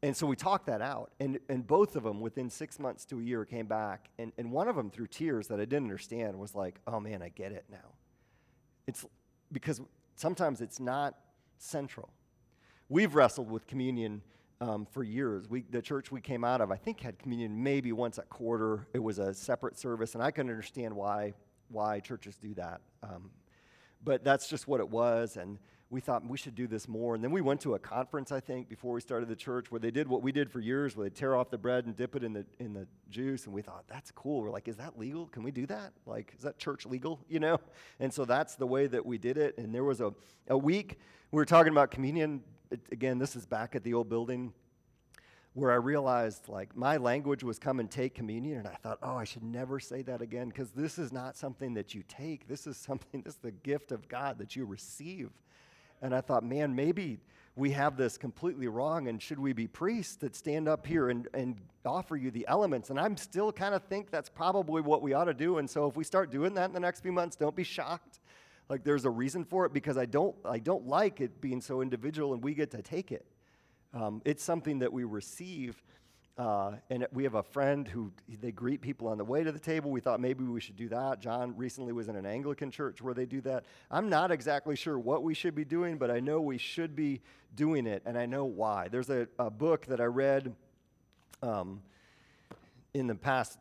and 0.01 0.15
so 0.15 0.25
we 0.25 0.35
talked 0.35 0.67
that 0.67 0.81
out. 0.81 1.11
And, 1.19 1.39
and 1.49 1.65
both 1.65 1.95
of 1.95 2.03
them, 2.03 2.21
within 2.21 2.49
six 2.49 2.79
months 2.79 3.05
to 3.05 3.19
a 3.19 3.23
year, 3.23 3.43
came 3.43 3.67
back. 3.67 4.09
And, 4.17 4.31
and 4.37 4.51
one 4.51 4.67
of 4.67 4.75
them, 4.75 4.89
through 4.89 5.07
tears 5.07 5.47
that 5.47 5.59
I 5.59 5.65
didn't 5.65 5.85
understand, 5.85 6.39
was 6.39 6.55
like, 6.55 6.79
oh 6.87 6.99
man, 6.99 7.21
I 7.21 7.29
get 7.29 7.51
it 7.51 7.65
now. 7.69 7.95
It's 8.87 9.05
because 9.51 9.81
sometimes 10.15 10.61
it's 10.61 10.79
not 10.79 11.15
central. 11.57 12.09
We've 12.87 13.13
wrestled 13.13 13.51
with 13.51 13.67
communion 13.67 14.21
um, 14.61 14.87
for 14.89 15.03
years. 15.03 15.49
We, 15.49 15.63
the 15.69 15.81
church 15.81 16.11
we 16.11 16.21
came 16.21 16.43
out 16.43 16.61
of, 16.61 16.71
I 16.71 16.75
think, 16.77 17.01
had 17.01 17.19
communion 17.19 17.61
maybe 17.61 17.91
once 17.91 18.17
a 18.17 18.23
quarter. 18.23 18.87
It 18.93 18.99
was 18.99 19.19
a 19.19 19.33
separate 19.33 19.77
service, 19.77 20.15
and 20.15 20.23
I 20.23 20.31
can 20.31 20.49
understand 20.49 20.95
why, 20.95 21.33
why 21.69 21.99
churches 21.99 22.37
do 22.37 22.53
that. 22.55 22.81
Um, 23.03 23.31
but 24.03 24.23
that's 24.23 24.47
just 24.47 24.67
what 24.67 24.79
it 24.79 24.89
was. 24.89 25.37
And 25.37 25.59
we 25.91 26.01
thought 26.01 26.23
we 26.25 26.37
should 26.37 26.55
do 26.55 26.67
this 26.67 26.87
more. 26.87 27.15
And 27.15 27.23
then 27.23 27.31
we 27.31 27.41
went 27.41 27.61
to 27.61 27.73
a 27.73 27.79
conference, 27.79 28.31
I 28.31 28.39
think, 28.39 28.69
before 28.69 28.93
we 28.93 29.01
started 29.01 29.27
the 29.27 29.35
church, 29.35 29.71
where 29.71 29.79
they 29.79 29.89
did 29.89 30.07
what 30.07 30.21
we 30.21 30.31
did 30.31 30.51
for 30.51 30.59
years, 30.59 30.95
where 30.95 31.09
they 31.09 31.13
tear 31.13 31.35
off 31.35 31.49
the 31.49 31.57
bread 31.57 31.85
and 31.85 31.95
dip 31.95 32.15
it 32.15 32.23
in 32.23 32.33
the 32.33 32.45
in 32.59 32.73
the 32.73 32.87
juice. 33.09 33.45
And 33.45 33.53
we 33.53 33.61
thought 33.61 33.85
that's 33.87 34.11
cool. 34.11 34.41
We're 34.41 34.51
like, 34.51 34.67
is 34.67 34.75
that 34.77 34.99
legal? 34.99 35.27
Can 35.27 35.41
we 35.41 35.51
do 35.51 35.65
that? 35.65 35.93
Like, 36.05 36.33
is 36.37 36.43
that 36.43 36.57
church 36.57 36.85
legal? 36.85 37.19
You 37.29 37.39
know? 37.39 37.59
And 37.99 38.11
so 38.13 38.25
that's 38.25 38.55
the 38.55 38.65
way 38.65 38.87
that 38.87 39.05
we 39.05 39.17
did 39.17 39.37
it. 39.37 39.57
And 39.57 39.73
there 39.73 39.83
was 39.83 40.01
a 40.01 40.13
a 40.47 40.57
week 40.57 40.99
we 41.31 41.37
were 41.37 41.45
talking 41.45 41.71
about 41.71 41.91
communion. 41.91 42.41
It, 42.71 42.81
again, 42.91 43.17
this 43.19 43.35
is 43.35 43.45
back 43.45 43.75
at 43.75 43.83
the 43.83 43.93
old 43.93 44.09
building 44.09 44.53
where 45.53 45.71
I 45.71 45.75
realized 45.75 46.47
like 46.47 46.75
my 46.75 46.97
language 46.97 47.43
was 47.43 47.59
come 47.59 47.79
and 47.79 47.89
take 47.89 48.13
communion, 48.13 48.59
and 48.59 48.67
I 48.67 48.75
thought, 48.75 48.99
oh, 49.01 49.15
I 49.15 49.23
should 49.23 49.43
never 49.43 49.79
say 49.79 50.01
that 50.03 50.21
again 50.21 50.49
because 50.49 50.71
this 50.71 50.97
is 50.97 51.11
not 51.11 51.37
something 51.37 51.73
that 51.73 51.93
you 51.93 52.03
take. 52.07 52.47
This 52.47 52.67
is 52.67 52.77
something, 52.77 53.21
this 53.25 53.33
is 53.33 53.39
the 53.39 53.51
gift 53.51 53.91
of 53.91 54.07
God 54.07 54.37
that 54.39 54.55
you 54.55 54.65
receive. 54.65 55.31
And 56.01 56.13
I 56.13 56.21
thought, 56.21 56.43
man, 56.43 56.75
maybe 56.75 57.19
we 57.55 57.71
have 57.71 57.97
this 57.97 58.17
completely 58.17 58.67
wrong, 58.67 59.07
and 59.07 59.21
should 59.21 59.39
we 59.39 59.53
be 59.53 59.67
priests 59.67 60.15
that 60.17 60.35
stand 60.35 60.67
up 60.67 60.87
here 60.87 61.09
and, 61.09 61.27
and 61.33 61.57
offer 61.85 62.15
you 62.15 62.31
the 62.31 62.45
elements? 62.47 62.89
And 62.89 62.99
I'm 62.99 63.17
still 63.17 63.51
kind 63.51 63.75
of 63.75 63.83
think 63.83 64.09
that's 64.09 64.29
probably 64.29 64.81
what 64.81 65.01
we 65.01 65.13
ought 65.13 65.25
to 65.25 65.33
do. 65.33 65.57
And 65.57 65.69
so 65.69 65.87
if 65.87 65.97
we 65.97 66.03
start 66.03 66.31
doing 66.31 66.53
that 66.53 66.65
in 66.65 66.73
the 66.73 66.79
next 66.79 67.01
few 67.01 67.11
months, 67.11 67.35
don't 67.35 67.55
be 67.55 67.63
shocked. 67.63 68.19
Like 68.69 68.83
there's 68.83 69.05
a 69.05 69.09
reason 69.09 69.43
for 69.43 69.65
it 69.65 69.73
because 69.73 69.97
I 69.97 70.05
don't, 70.05 70.35
I 70.45 70.59
don't 70.59 70.87
like 70.87 71.21
it 71.21 71.41
being 71.41 71.59
so 71.59 71.81
individual 71.81 72.33
and 72.33 72.43
we 72.43 72.53
get 72.53 72.71
to 72.71 72.81
take 72.81 73.11
it. 73.11 73.25
Um, 73.93 74.21
it's 74.23 74.43
something 74.43 74.79
that 74.79 74.93
we 74.93 75.03
receive 75.03 75.81
uh, 76.39 76.71
and 76.89 77.05
we 77.11 77.25
have 77.25 77.35
a 77.35 77.43
friend 77.43 77.85
who 77.85 78.13
they 78.39 78.53
greet 78.53 78.79
people 78.79 79.09
on 79.09 79.17
the 79.17 79.25
way 79.25 79.43
to 79.43 79.51
the 79.51 79.59
table. 79.59 79.91
We 79.91 79.99
thought 79.99 80.21
maybe 80.21 80.45
we 80.45 80.61
should 80.61 80.77
do 80.77 80.87
that. 80.87 81.19
John 81.19 81.53
recently 81.57 81.91
was 81.91 82.07
in 82.07 82.15
an 82.15 82.25
Anglican 82.25 82.71
church 82.71 83.01
where 83.01 83.13
they 83.13 83.25
do 83.25 83.41
that. 83.41 83.65
I'm 83.91 84.07
not 84.07 84.31
exactly 84.31 84.77
sure 84.77 84.97
what 84.97 85.21
we 85.21 85.33
should 85.33 85.53
be 85.53 85.65
doing, 85.65 85.97
but 85.97 86.09
I 86.09 86.21
know 86.21 86.39
we 86.39 86.57
should 86.57 86.95
be 86.95 87.19
doing 87.55 87.85
it, 87.85 88.03
and 88.05 88.17
I 88.17 88.25
know 88.25 88.45
why. 88.45 88.87
There's 88.87 89.09
a, 89.09 89.27
a 89.37 89.49
book 89.49 89.87
that 89.87 89.99
I 89.99 90.05
read 90.05 90.55
um, 91.43 91.81
in 92.93 93.07
the 93.07 93.15
past 93.15 93.59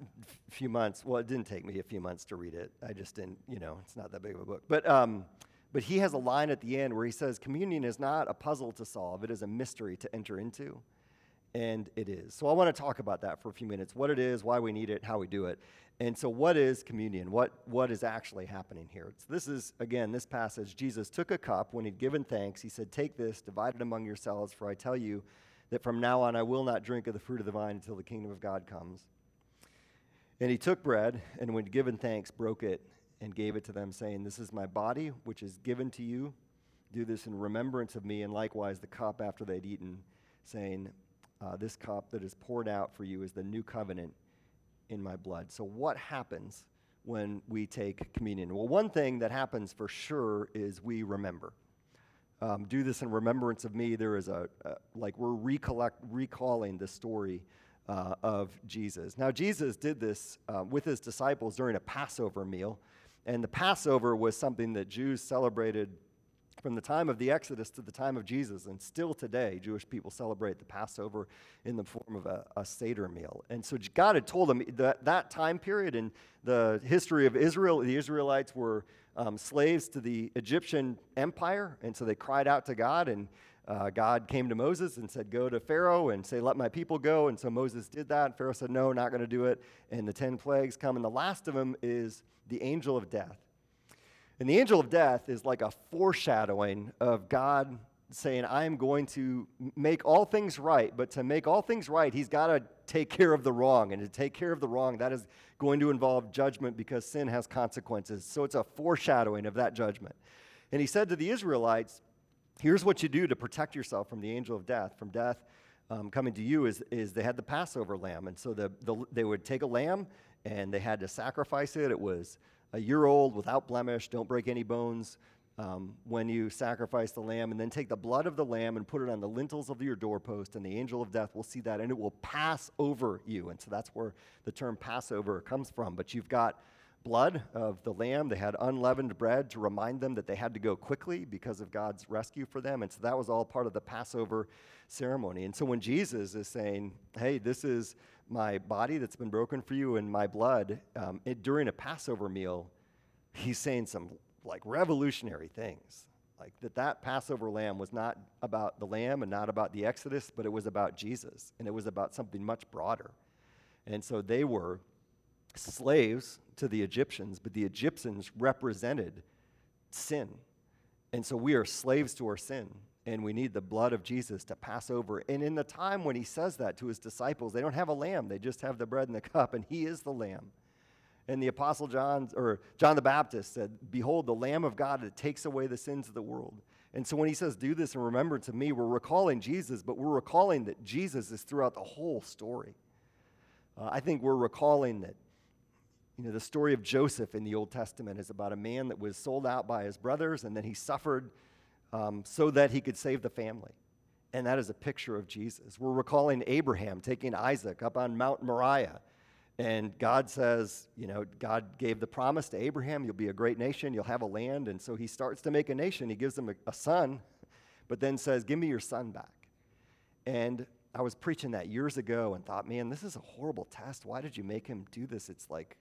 few 0.49 0.69
months. 0.69 1.05
Well, 1.05 1.19
it 1.19 1.27
didn't 1.27 1.49
take 1.49 1.65
me 1.65 1.81
a 1.81 1.83
few 1.83 2.01
months 2.01 2.25
to 2.27 2.37
read 2.37 2.55
it. 2.55 2.71
I 2.89 2.93
just 2.93 3.17
didn't, 3.17 3.39
you 3.49 3.59
know, 3.59 3.79
it's 3.83 3.97
not 3.97 4.13
that 4.13 4.23
big 4.23 4.37
of 4.37 4.43
a 4.43 4.45
book. 4.45 4.63
But, 4.69 4.89
um, 4.89 5.25
but 5.73 5.83
he 5.83 5.99
has 5.99 6.13
a 6.13 6.19
line 6.19 6.49
at 6.49 6.61
the 6.61 6.79
end 6.79 6.95
where 6.95 7.05
he 7.05 7.11
says, 7.11 7.41
Communion 7.41 7.83
is 7.83 7.99
not 7.99 8.31
a 8.31 8.35
puzzle 8.35 8.71
to 8.71 8.85
solve, 8.85 9.25
it 9.25 9.33
is 9.33 9.43
a 9.43 9.49
mystery 9.49 9.97
to 9.97 10.15
enter 10.15 10.39
into 10.39 10.81
and 11.55 11.89
it 11.97 12.09
is. 12.09 12.35
So 12.35 12.47
I 12.47 12.53
want 12.53 12.75
to 12.75 12.81
talk 12.83 12.99
about 12.99 13.23
that 13.23 13.43
for 13.43 13.49
a 13.49 13.53
few 13.53 13.67
minutes 13.67 13.95
what 13.95 14.11
it 14.11 14.19
is, 14.19 14.45
why 14.45 14.59
we 14.59 14.73
need 14.73 14.91
it, 14.91 15.05
how 15.05 15.19
we 15.19 15.27
do 15.27 15.47
it. 15.47 15.59
And 16.01 16.17
so, 16.17 16.29
what 16.29 16.57
is 16.57 16.85
communion? 16.85 17.31
What, 17.31 17.53
what 17.65 17.91
is 17.91 18.05
actually 18.05 18.47
happening 18.47 18.89
here? 18.93 19.13
So 19.17 19.33
this 19.33 19.49
is, 19.49 19.73
again, 19.81 20.13
this 20.13 20.27
passage. 20.27 20.77
Jesus 20.77 21.11
took 21.11 21.33
a 21.33 21.39
cup 21.39 21.75
when 21.75 21.85
he'd 21.85 21.99
given 21.99 22.23
thanks. 22.23 22.63
He 22.63 22.69
said, 22.69 22.93
Take 22.93 23.17
this, 23.17 23.43
divide 23.43 23.75
it 23.75 23.83
among 23.83 24.05
yourselves, 24.05 24.53
for 24.53 24.69
I 24.69 24.75
tell 24.75 24.97
you 24.97 25.25
that 25.71 25.83
from 25.83 26.01
now 26.01 26.21
on 26.21 26.37
I 26.37 26.43
will 26.45 26.63
not 26.63 26.85
drink 26.85 27.09
of 27.09 27.15
the 27.15 27.21
fruit 27.21 27.41
of 27.41 27.47
the 27.47 27.53
vine 27.53 27.77
until 27.77 27.97
the 27.97 28.05
kingdom 28.05 28.31
of 28.31 28.41
God 28.41 28.65
comes. 28.65 29.07
And 30.41 30.51
he 30.51 30.57
took 30.57 30.85
bread, 30.85 31.21
and 31.41 31.53
when 31.53 31.65
given 31.65 31.97
thanks, 31.97 32.31
broke 32.31 32.63
it 32.63 32.81
and 33.21 33.35
gave 33.35 33.57
it 33.57 33.65
to 33.65 33.73
them, 33.73 33.91
saying, 33.91 34.23
This 34.23 34.39
is 34.39 34.53
my 34.53 34.67
body, 34.67 35.11
which 35.25 35.43
is 35.43 35.59
given 35.65 35.91
to 35.93 36.05
you. 36.05 36.33
Do 36.93 37.05
this 37.05 37.27
in 37.27 37.37
remembrance 37.37 37.97
of 37.97 38.05
me. 38.05 38.23
And 38.23 38.33
likewise, 38.33 38.79
the 38.79 38.87
cup 38.87 39.21
after 39.21 39.45
they'd 39.45 39.67
eaten, 39.67 39.99
saying, 40.45 40.91
uh, 41.41 41.57
this 41.57 41.77
cup 41.77 42.11
that 42.11 42.23
is 42.23 42.35
poured 42.35 42.69
out 42.69 42.95
for 42.97 43.05
you 43.05 43.23
is 43.23 43.33
the 43.33 43.43
new 43.43 43.63
covenant 43.63 44.13
in 44.89 45.03
my 45.03 45.17
blood. 45.17 45.53
So, 45.53 45.65
what 45.65 45.97
happens 45.97 46.65
when 47.05 47.43
we 47.49 47.67
take 47.67 48.13
communion? 48.13 48.55
Well, 48.55 48.69
one 48.69 48.91
thing 48.91 49.21
that 49.21 49.31
happens 49.31 49.73
for 49.73 49.89
sure 49.89 50.49
is 50.55 50.83
we 50.83 51.03
remember. 51.03 51.53
Um, 52.41 52.67
do 52.67 52.85
this 52.85 53.03
in 53.03 53.11
remembrance 53.11 53.65
of 53.65 53.75
me. 53.75 53.97
There 53.97 54.17
is 54.17 54.29
a, 54.29 54.49
a 54.65 54.77
like 54.95 55.19
we're 55.19 55.31
recollect, 55.31 55.97
recalling 56.11 56.79
the 56.79 56.87
story 56.87 57.43
uh, 57.89 58.15
of 58.23 58.51
Jesus. 58.67 59.17
Now, 59.17 59.31
Jesus 59.31 59.77
did 59.77 59.99
this 59.99 60.39
uh, 60.49 60.65
with 60.65 60.85
his 60.85 61.01
disciples 61.01 61.57
during 61.57 61.75
a 61.77 61.81
Passover 61.81 62.45
meal, 62.45 62.79
and 63.27 63.43
the 63.43 63.49
Passover 63.49 64.15
was 64.15 64.37
something 64.37 64.73
that 64.75 64.89
Jews 64.89 65.21
celebrated 65.21 65.91
from 66.63 66.75
the 66.75 66.81
time 66.81 67.09
of 67.09 67.19
the 67.19 67.31
Exodus 67.31 67.71
to 67.71 67.83
the 67.83 67.93
time 67.93 68.17
of 68.17 68.25
Jesus. 68.25 68.67
And 68.67 68.81
still 68.81 69.15
today, 69.15 69.61
Jewish 69.63 69.89
people 69.89 70.11
celebrate 70.11 70.59
the 70.59 70.65
Passover 70.65 71.29
in 71.65 71.77
the 71.77 71.85
form 71.85 72.17
of 72.17 72.27
a, 72.27 72.45
a 72.57 72.65
Seder 72.65 73.09
meal. 73.09 73.45
And 73.51 73.65
so 73.65 73.77
God 73.95 74.15
had 74.15 74.27
told 74.27 74.49
them 74.49 74.63
that 74.75 75.05
that 75.05 75.31
time 75.31 75.59
period 75.59 75.95
in 75.95 76.11
the 76.45 76.81
history 76.85 77.27
of 77.27 77.37
Israel, 77.37 77.79
the 77.79 77.97
Israelites 77.97 78.55
were 78.55 78.85
um, 79.17 79.37
slaves 79.37 79.89
to 79.89 80.01
the 80.01 80.31
Egyptian 80.37 80.99
empire. 81.17 81.77
And 81.83 81.97
so 81.97 82.05
they 82.05 82.15
cried 82.15 82.47
out 82.47 82.67
to 82.67 82.75
God, 82.75 83.09
and 83.09 83.29
uh, 83.67 83.91
God 83.91 84.29
came 84.29 84.49
to 84.49 84.55
Moses 84.55 84.97
and 84.97 85.11
said, 85.11 85.31
Go 85.31 85.49
to 85.49 85.61
Pharaoh 85.61 86.11
and 86.11 86.25
say, 86.25 86.41
Let 86.41 86.57
my 86.57 86.69
people 86.69 86.99
go. 86.99 87.29
And 87.29 87.39
so 87.39 87.51
Moses 87.51 87.89
did 87.89 88.09
that. 88.09 88.27
And 88.27 88.35
Pharaoh 88.37 88.53
said, 88.53 88.71
No, 88.71 88.93
not 88.93 89.11
going 89.11 89.21
to 89.21 89.27
do 89.27 89.45
it. 89.45 89.63
And 89.91 90.09
the 90.09 90.13
10 90.13 90.39
plagues 90.39 90.77
come. 90.77 90.97
And 90.97 91.05
the 91.05 91.11
last 91.11 91.49
of 91.49 91.55
them 91.55 91.77
is 91.83 92.23
the 92.49 92.63
angel 92.63 92.97
of 92.97 93.11
death. 93.11 93.48
And 94.41 94.49
the 94.49 94.59
angel 94.59 94.79
of 94.79 94.89
death 94.89 95.29
is 95.29 95.45
like 95.45 95.63
a 95.63 95.73
foreshadowing 95.91 96.93
of 97.01 97.29
God 97.29 97.79
saying, 98.11 98.45
I 98.45 98.65
am 98.65 98.77
going 98.77 99.07
to 99.07 99.47
make 99.77 100.05
all 100.05 100.25
things 100.25 100.59
right, 100.59 100.97
but 100.97 101.11
to 101.13 101.23
make 101.23 101.47
all 101.47 101.61
things 101.61 101.89
right, 101.89 102.15
he's 102.15 102.29
got 102.29 102.47
to 102.47 102.63
take 102.87 103.11
care 103.11 103.33
of 103.33 103.43
the 103.43 103.53
wrong. 103.53 103.93
And 103.93 104.01
to 104.01 104.09
take 104.09 104.33
care 104.33 104.53
of 104.53 104.61
the 104.61 104.69
wrong, 104.69 104.99
that 104.99 105.13
is 105.13 105.27
going 105.59 105.81
to 105.81 105.91
involve 105.91 106.33
judgment 106.33 106.77
because 106.77 107.05
sin 107.05 107.29
has 107.29 107.47
consequences. 107.47 108.25
So 108.25 108.45
it's 108.45 108.55
a 108.55 108.65
foreshadowing 108.65 109.45
of 109.45 109.55
that 109.55 109.75
judgment. 109.75 110.15
And 110.73 110.81
he 110.81 110.87
said 110.87 111.09
to 111.09 111.17
the 111.17 111.31
Israelites, 111.31 112.03
Here's 112.61 112.85
what 112.85 113.03
you 113.05 113.09
do 113.09 113.27
to 113.29 113.37
protect 113.37 113.77
yourself 113.77 114.09
from 114.09 114.21
the 114.21 114.33
angel 114.33 114.57
of 114.57 114.67
death, 114.67 114.99
from 114.99 115.11
death 115.11 115.45
um, 115.91 116.11
coming 116.11 116.35
to 116.35 116.43
you, 116.43 116.67
is, 116.67 116.83
is 116.91 117.13
they 117.13 117.23
had 117.23 117.37
the 117.37 117.43
Passover 117.43 117.97
lamb. 117.97 118.27
And 118.27 118.37
so 118.37 118.53
the, 118.53 118.73
the, 118.83 118.97
they 119.13 119.23
would 119.23 119.45
take 119.45 119.63
a 119.63 119.67
lamb 119.67 120.09
and 120.45 120.75
they 120.75 120.81
had 120.81 120.99
to 121.01 121.09
sacrifice 121.09 121.77
it. 121.77 121.93
It 121.93 122.01
was 122.01 122.37
a 122.73 122.79
year 122.79 123.07
old 123.07 123.35
without 123.35 123.67
blemish, 123.67 124.09
don't 124.09 124.29
break 124.29 124.49
any 124.49 124.63
bones 124.63 125.19
um, 125.59 125.95
when 126.05 126.29
you 126.29 126.51
sacrifice 126.51 127.11
the 127.11 127.21
lamb, 127.21 127.51
and 127.51 127.59
then 127.59 127.71
take 127.71 127.89
the 127.89 127.97
blood 127.97 128.27
of 128.27 128.37
the 128.37 128.45
lamb 128.45 128.77
and 128.77 128.87
put 128.87 129.03
it 129.03 129.09
on 129.09 129.21
the 129.21 129.29
lintels 129.29 129.71
of 129.71 129.83
your 129.83 129.97
doorpost, 129.97 130.55
and 130.55 130.65
the 130.65 130.77
angel 130.77 131.03
of 131.03 131.11
death 131.11 131.35
will 131.35 131.43
see 131.43 131.61
that, 131.61 131.81
and 131.81 131.91
it 131.91 131.99
will 131.99 132.13
pass 132.23 132.71
over 132.79 133.21
you. 133.27 133.49
And 133.49 133.61
so 133.61 133.69
that's 133.71 133.91
where 133.91 134.15
the 134.45 134.53
term 134.53 134.77
Passover 134.77 135.41
comes 135.41 135.71
from. 135.71 135.97
But 135.97 136.15
you've 136.15 136.29
got 136.29 136.61
blood 137.03 137.43
of 137.55 137.83
the 137.83 137.93
lamb. 137.93 138.29
They 138.29 138.37
had 138.37 138.55
unleavened 138.61 139.19
bread 139.19 139.51
to 139.51 139.61
remind 139.61 140.01
them 140.01 140.15
that 140.15 140.27
they 140.27 140.35
had 140.37 140.55
to 140.55 140.61
go 140.61 140.77
quickly 140.77 141.25
because 141.25 141.61
of 141.61 141.71
God's 141.71 142.09
rescue 142.09 142.47
for 142.47 142.61
them. 142.61 142.83
And 142.83 142.93
so 142.93 142.99
that 143.03 143.17
was 143.17 143.29
all 143.29 143.45
part 143.45 143.67
of 143.67 143.73
the 143.73 143.81
Passover 143.81 144.49
ceremony. 144.89 145.45
And 145.45 145.55
so 145.55 145.65
when 145.65 145.81
Jesus 145.81 146.35
is 146.35 146.49
saying, 146.49 146.93
hey, 147.19 147.39
this 147.39 147.65
is 147.65 147.97
my 148.31 148.59
body 148.59 148.99
that's 148.99 149.17
been 149.17 149.31
broken 149.31 149.63
for 149.63 149.75
you 149.75 149.97
and 149.97 150.11
my 150.11 150.27
blood, 150.27 150.81
um, 150.97 151.21
it, 151.25 151.43
during 151.43 151.69
a 151.69 151.73
Passover 151.73 152.29
meal, 152.29 152.71
he's 153.33 153.59
saying 153.59 153.87
some 153.87 154.11
like 154.45 154.63
revolutionary 154.65 155.49
things. 155.49 156.07
Like 156.39 156.53
that, 156.61 156.75
that 156.77 157.03
Passover 157.03 157.51
lamb 157.51 157.79
was 157.79 157.93
not 157.93 158.17
about 158.43 158.79
the 158.79 158.87
lamb 158.87 159.23
and 159.23 159.31
not 159.31 159.49
about 159.49 159.73
the 159.73 159.85
Exodus, 159.85 160.31
but 160.35 160.47
it 160.47 160.51
was 160.51 160.67
about 160.67 160.97
Jesus. 160.97 161.53
And 161.59 161.67
it 161.67 161.73
was 161.73 161.87
about 161.87 162.15
something 162.15 162.45
much 162.45 162.71
broader. 162.71 163.11
And 163.87 164.05
so 164.05 164.23
they 164.23 164.45
were 164.45 164.81
slaves 165.57 166.39
to 166.57 166.69
the 166.69 166.83
Egyptians, 166.83 167.39
but 167.39 167.55
the 167.55 167.65
Egyptians 167.65 168.31
represented 168.39 169.23
sin. 169.91 170.29
And 171.13 171.25
so 171.25 171.37
we 171.37 171.55
are 171.55 171.65
slaves 171.65 172.15
to 172.15 172.27
our 172.29 172.37
sin, 172.37 172.69
and 173.13 173.25
we 173.25 173.33
need 173.33 173.55
the 173.55 173.61
blood 173.61 173.95
of 173.95 174.03
Jesus 174.03 174.45
to 174.45 174.55
pass 174.55 174.91
over. 174.91 175.25
And 175.31 175.43
in 175.43 175.55
the 175.55 175.65
time 175.65 176.05
when 176.05 176.15
he 176.15 176.25
says 176.25 176.59
that 176.59 176.77
to 176.79 176.87
his 176.87 176.99
disciples, 176.99 177.55
they 177.55 177.63
don't 177.63 177.73
have 177.73 177.89
a 177.89 177.95
lamb, 177.95 178.29
they 178.29 178.39
just 178.39 178.61
have 178.61 178.77
the 178.77 178.87
bread 178.87 179.09
and 179.09 179.17
the 179.17 179.21
cup, 179.33 179.55
and 179.55 179.65
he 179.69 179.87
is 179.87 180.03
the 180.03 180.13
lamb. 180.13 180.53
And 181.27 181.43
the 181.43 181.49
apostle 181.49 181.89
John 181.89 182.29
or 182.37 182.61
John 182.77 182.97
the 182.97 183.03
Baptist 183.03 183.53
said, 183.53 183.71
"Behold 183.91 184.27
the 184.27 184.35
lamb 184.35 184.65
of 184.65 184.77
God 184.77 185.03
that 185.03 185.17
takes 185.17 185.45
away 185.45 185.67
the 185.67 185.77
sins 185.77 186.09
of 186.09 186.15
the 186.15 186.23
world." 186.23 186.55
And 186.95 187.07
so 187.07 187.17
when 187.17 187.29
he 187.29 187.35
says, 187.35 187.55
"Do 187.55 187.75
this 187.75 187.95
in 187.95 188.01
remembrance 188.01 188.49
of 188.49 188.55
me," 188.55 188.73
we're 188.73 188.87
recalling 188.87 189.41
Jesus, 189.41 189.83
but 189.83 189.99
we're 189.99 190.15
recalling 190.15 190.65
that 190.65 190.83
Jesus 190.85 191.31
is 191.31 191.43
throughout 191.43 191.75
the 191.75 191.83
whole 191.83 192.23
story. 192.23 192.75
Uh, 193.77 193.91
I 193.93 194.01
think 194.01 194.23
we're 194.23 194.37
recalling 194.37 195.03
that 195.03 195.17
you 196.17 196.25
know, 196.25 196.33
the 196.33 196.41
story 196.41 196.73
of 196.73 196.83
Joseph 196.83 197.35
in 197.35 197.45
the 197.45 197.55
Old 197.55 197.71
Testament 197.71 198.19
is 198.19 198.31
about 198.31 198.55
a 198.55 198.57
man 198.57 198.89
that 198.89 198.99
was 198.99 199.19
sold 199.19 199.47
out 199.47 199.69
by 199.69 199.85
his 199.85 199.99
brothers 199.99 200.45
and 200.45 200.57
then 200.57 200.65
he 200.65 200.75
suffered 200.75 201.31
um, 201.93 202.23
so 202.25 202.51
that 202.51 202.71
he 202.71 202.81
could 202.81 202.97
save 202.97 203.23
the 203.23 203.31
family. 203.31 203.73
And 204.33 204.47
that 204.47 204.59
is 204.59 204.69
a 204.69 204.75
picture 204.75 205.17
of 205.17 205.27
Jesus. 205.27 205.81
We're 205.81 205.93
recalling 205.93 206.45
Abraham 206.47 207.01
taking 207.01 207.35
Isaac 207.35 207.83
up 207.83 207.97
on 207.97 208.17
Mount 208.17 208.43
Moriah. 208.43 209.01
And 209.59 209.99
God 209.99 210.31
says, 210.31 210.87
you 210.97 211.07
know, 211.07 211.25
God 211.39 211.79
gave 211.79 211.99
the 211.99 212.07
promise 212.07 212.49
to 212.51 212.57
Abraham, 212.57 213.05
you'll 213.05 213.15
be 213.15 213.29
a 213.29 213.33
great 213.33 213.59
nation, 213.59 213.93
you'll 213.93 214.05
have 214.05 214.23
a 214.23 214.27
land. 214.27 214.69
And 214.69 214.81
so 214.81 214.95
he 214.95 215.07
starts 215.07 215.43
to 215.43 215.51
make 215.51 215.69
a 215.69 215.75
nation. 215.75 216.09
He 216.09 216.15
gives 216.15 216.39
him 216.39 216.49
a, 216.51 216.55
a 216.67 216.73
son, 216.73 217.21
but 217.89 217.99
then 217.99 218.19
says, 218.19 218.45
Give 218.45 218.59
me 218.59 218.69
your 218.69 218.79
son 218.79 219.11
back. 219.11 219.33
And 220.27 220.67
I 220.95 221.03
was 221.03 221.15
preaching 221.15 221.53
that 221.53 221.69
years 221.69 221.97
ago 221.97 222.35
and 222.35 222.45
thought, 222.45 222.69
man, 222.69 222.89
this 222.89 223.03
is 223.03 223.17
a 223.17 223.21
horrible 223.21 223.67
test. 223.71 224.05
Why 224.05 224.21
did 224.21 224.37
you 224.37 224.45
make 224.45 224.67
him 224.67 224.85
do 224.91 225.07
this? 225.07 225.29
It's 225.29 225.49
like 225.49 225.77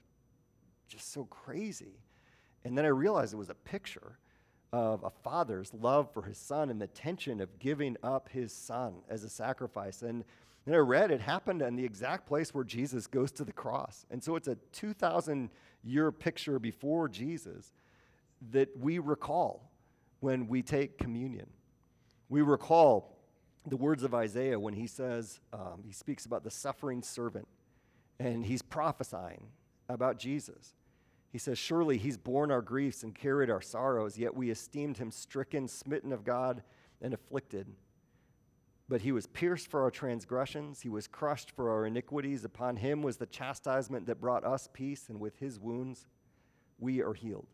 just 0.87 1.11
so 1.11 1.25
crazy. 1.25 1.99
And 2.63 2.77
then 2.77 2.85
I 2.85 2.89
realized 2.89 3.33
it 3.33 3.37
was 3.37 3.49
a 3.49 3.55
picture 3.55 4.19
of 4.73 5.03
a 5.03 5.09
father's 5.09 5.73
love 5.73 6.11
for 6.13 6.23
his 6.23 6.37
son 6.37 6.69
and 6.69 6.81
the 6.81 6.87
tension 6.87 7.39
of 7.39 7.59
giving 7.59 7.95
up 8.03 8.29
his 8.29 8.51
son 8.51 8.95
as 9.09 9.23
a 9.23 9.29
sacrifice. 9.29 10.01
And 10.01 10.23
then 10.65 10.75
I 10.75 10.79
read 10.79 11.11
it 11.11 11.21
happened 11.21 11.61
in 11.61 11.75
the 11.75 11.85
exact 11.85 12.27
place 12.27 12.53
where 12.53 12.65
Jesus 12.65 13.07
goes 13.07 13.31
to 13.33 13.45
the 13.45 13.53
cross. 13.53 14.05
And 14.11 14.21
so 14.21 14.35
it's 14.35 14.49
a 14.49 14.57
2,000 14.73 15.49
year 15.83 16.11
picture 16.11 16.59
before 16.59 17.07
Jesus 17.07 17.71
that 18.51 18.69
we 18.77 18.99
recall 18.99 19.71
when 20.19 20.47
we 20.47 20.61
take 20.61 20.97
communion. 20.97 21.47
We 22.29 22.41
recall 22.41 23.17
the 23.65 23.77
words 23.77 24.03
of 24.03 24.13
Isaiah 24.13 24.59
when 24.59 24.73
he 24.73 24.87
says, 24.87 25.39
um, 25.53 25.83
he 25.85 25.91
speaks 25.93 26.25
about 26.25 26.43
the 26.43 26.51
suffering 26.51 27.01
servant, 27.01 27.47
and 28.19 28.45
he's 28.45 28.61
prophesying 28.61 29.47
about 29.89 30.17
Jesus. 30.17 30.73
He 31.31 31.37
says, 31.37 31.57
Surely 31.57 31.97
he's 31.97 32.17
borne 32.17 32.51
our 32.51 32.61
griefs 32.61 33.03
and 33.03 33.13
carried 33.13 33.49
our 33.49 33.61
sorrows, 33.61 34.17
yet 34.17 34.35
we 34.35 34.49
esteemed 34.49 34.97
him 34.97 35.11
stricken, 35.11 35.67
smitten 35.67 36.11
of 36.11 36.23
God, 36.23 36.63
and 37.01 37.13
afflicted. 37.13 37.67
But 38.89 39.01
he 39.01 39.11
was 39.11 39.27
pierced 39.27 39.69
for 39.69 39.81
our 39.81 39.91
transgressions, 39.91 40.81
he 40.81 40.89
was 40.89 41.07
crushed 41.07 41.51
for 41.51 41.69
our 41.69 41.85
iniquities. 41.85 42.45
Upon 42.45 42.77
him 42.77 43.01
was 43.01 43.17
the 43.17 43.25
chastisement 43.25 44.05
that 44.07 44.21
brought 44.21 44.45
us 44.45 44.69
peace, 44.71 45.09
and 45.09 45.19
with 45.19 45.37
his 45.37 45.59
wounds 45.59 46.07
we 46.79 47.01
are 47.01 47.13
healed. 47.13 47.47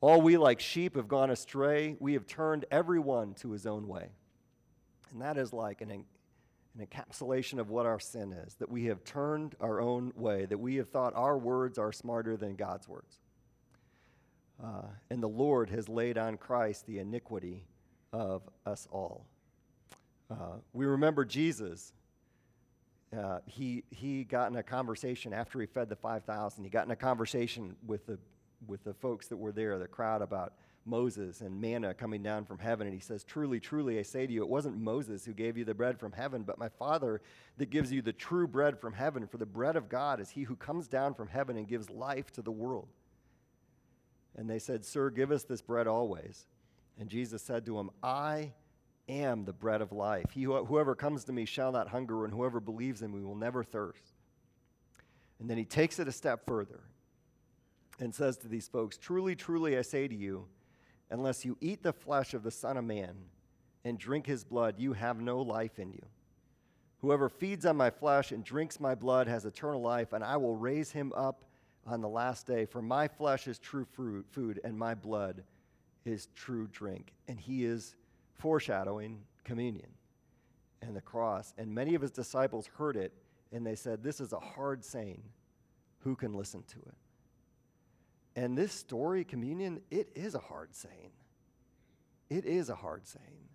All 0.00 0.20
we 0.20 0.36
like 0.36 0.60
sheep 0.60 0.94
have 0.94 1.08
gone 1.08 1.30
astray. 1.30 1.96
We 1.98 2.12
have 2.12 2.26
turned 2.26 2.66
everyone 2.70 3.34
to 3.34 3.50
his 3.50 3.66
own 3.66 3.88
way. 3.88 4.10
And 5.10 5.22
that 5.22 5.36
is 5.38 5.52
like 5.52 5.80
an, 5.80 6.04
an 6.78 6.86
encapsulation 6.86 7.58
of 7.58 7.70
what 7.70 7.86
our 7.86 7.98
sin 7.98 8.32
is 8.32 8.54
that 8.54 8.70
we 8.70 8.84
have 8.86 9.02
turned 9.04 9.54
our 9.60 9.80
own 9.80 10.12
way, 10.14 10.46
that 10.46 10.58
we 10.58 10.76
have 10.76 10.88
thought 10.88 11.12
our 11.14 11.36
words 11.36 11.78
are 11.78 11.92
smarter 11.92 12.36
than 12.36 12.54
God's 12.54 12.88
words. 12.88 13.18
Uh, 14.62 14.82
and 15.10 15.22
the 15.22 15.28
Lord 15.28 15.70
has 15.70 15.88
laid 15.88 16.18
on 16.18 16.36
Christ 16.36 16.86
the 16.86 16.98
iniquity 16.98 17.64
of 18.12 18.42
us 18.66 18.88
all. 18.90 19.26
Uh, 20.30 20.56
we 20.72 20.84
remember 20.86 21.24
Jesus. 21.24 21.92
Uh, 23.16 23.38
he, 23.46 23.84
he 23.90 24.24
got 24.24 24.50
in 24.50 24.56
a 24.56 24.62
conversation 24.62 25.32
after 25.32 25.60
he 25.60 25.66
fed 25.66 25.88
the 25.88 25.96
5,000. 25.96 26.64
He 26.64 26.70
got 26.70 26.84
in 26.84 26.90
a 26.90 26.96
conversation 26.96 27.76
with 27.86 28.06
the, 28.06 28.18
with 28.66 28.82
the 28.84 28.94
folks 28.94 29.28
that 29.28 29.36
were 29.36 29.52
there, 29.52 29.78
the 29.78 29.86
crowd, 29.86 30.22
about 30.22 30.54
Moses 30.84 31.40
and 31.40 31.60
manna 31.60 31.94
coming 31.94 32.22
down 32.22 32.44
from 32.44 32.58
heaven. 32.58 32.86
And 32.86 32.94
he 32.94 33.00
says, 33.00 33.24
Truly, 33.24 33.60
truly, 33.60 33.98
I 33.98 34.02
say 34.02 34.26
to 34.26 34.32
you, 34.32 34.42
it 34.42 34.48
wasn't 34.48 34.78
Moses 34.78 35.24
who 35.24 35.32
gave 35.32 35.56
you 35.56 35.64
the 35.64 35.74
bread 35.74 35.98
from 35.98 36.12
heaven, 36.12 36.42
but 36.42 36.58
my 36.58 36.68
Father 36.68 37.20
that 37.58 37.70
gives 37.70 37.92
you 37.92 38.02
the 38.02 38.12
true 38.12 38.46
bread 38.46 38.78
from 38.80 38.92
heaven. 38.92 39.26
For 39.26 39.36
the 39.36 39.46
bread 39.46 39.76
of 39.76 39.88
God 39.88 40.20
is 40.20 40.30
he 40.30 40.42
who 40.42 40.56
comes 40.56 40.88
down 40.88 41.14
from 41.14 41.28
heaven 41.28 41.56
and 41.56 41.68
gives 41.68 41.90
life 41.90 42.32
to 42.32 42.42
the 42.42 42.52
world. 42.52 42.88
And 44.36 44.48
they 44.48 44.58
said, 44.58 44.84
Sir, 44.84 45.10
give 45.10 45.30
us 45.30 45.44
this 45.44 45.60
bread 45.60 45.86
always. 45.86 46.46
And 46.98 47.08
Jesus 47.08 47.42
said 47.42 47.66
to 47.66 47.78
him, 47.78 47.90
I 48.02 48.52
am 49.08 49.44
the 49.44 49.52
bread 49.52 49.80
of 49.80 49.92
life. 49.92 50.30
He, 50.32 50.42
whoever 50.44 50.94
comes 50.94 51.24
to 51.24 51.32
me 51.32 51.44
shall 51.44 51.72
not 51.72 51.88
hunger, 51.88 52.24
and 52.24 52.32
whoever 52.32 52.60
believes 52.60 53.02
in 53.02 53.12
me 53.12 53.24
will 53.24 53.36
never 53.36 53.62
thirst. 53.62 54.12
And 55.40 55.48
then 55.48 55.56
he 55.56 55.64
takes 55.64 55.98
it 55.98 56.08
a 56.08 56.12
step 56.12 56.44
further 56.46 56.80
and 58.00 58.14
says 58.14 58.36
to 58.38 58.48
these 58.48 58.68
folks, 58.68 58.96
Truly, 58.96 59.34
truly, 59.34 59.78
I 59.78 59.82
say 59.82 60.08
to 60.08 60.14
you, 60.14 60.46
unless 61.10 61.44
you 61.44 61.56
eat 61.60 61.82
the 61.82 61.92
flesh 61.92 62.34
of 62.34 62.42
the 62.42 62.50
Son 62.50 62.76
of 62.76 62.84
Man 62.84 63.14
and 63.84 63.98
drink 63.98 64.26
his 64.26 64.44
blood, 64.44 64.76
you 64.78 64.92
have 64.92 65.20
no 65.20 65.40
life 65.40 65.78
in 65.78 65.92
you. 65.92 66.04
Whoever 67.00 67.28
feeds 67.28 67.64
on 67.64 67.76
my 67.76 67.90
flesh 67.90 68.32
and 68.32 68.42
drinks 68.42 68.80
my 68.80 68.94
blood 68.94 69.28
has 69.28 69.44
eternal 69.44 69.80
life, 69.80 70.12
and 70.12 70.24
I 70.24 70.36
will 70.36 70.56
raise 70.56 70.90
him 70.90 71.12
up 71.14 71.44
on 71.86 72.00
the 72.00 72.08
last 72.08 72.46
day. 72.46 72.66
For 72.66 72.82
my 72.82 73.06
flesh 73.06 73.46
is 73.46 73.58
true 73.58 73.84
fruit, 73.84 74.26
food, 74.30 74.60
and 74.64 74.76
my 74.76 74.94
blood 74.94 75.44
is 76.04 76.28
true 76.34 76.68
drink. 76.72 77.12
And 77.28 77.38
he 77.38 77.64
is 77.64 77.94
foreshadowing 78.34 79.20
communion 79.44 79.90
and 80.82 80.94
the 80.94 81.00
cross. 81.00 81.54
And 81.56 81.72
many 81.72 81.94
of 81.94 82.02
his 82.02 82.10
disciples 82.10 82.68
heard 82.76 82.96
it, 82.96 83.12
and 83.52 83.64
they 83.64 83.76
said, 83.76 84.02
This 84.02 84.20
is 84.20 84.32
a 84.32 84.40
hard 84.40 84.84
saying. 84.84 85.22
Who 86.00 86.14
can 86.14 86.32
listen 86.32 86.62
to 86.68 86.78
it? 86.78 86.94
And 88.38 88.56
this 88.56 88.72
story, 88.72 89.24
communion, 89.24 89.80
it 89.90 90.10
is 90.14 90.36
a 90.36 90.38
hard 90.38 90.72
saying. 90.72 91.10
It 92.30 92.44
is 92.44 92.68
a 92.68 92.74
hard 92.76 93.04
saying. 93.04 93.48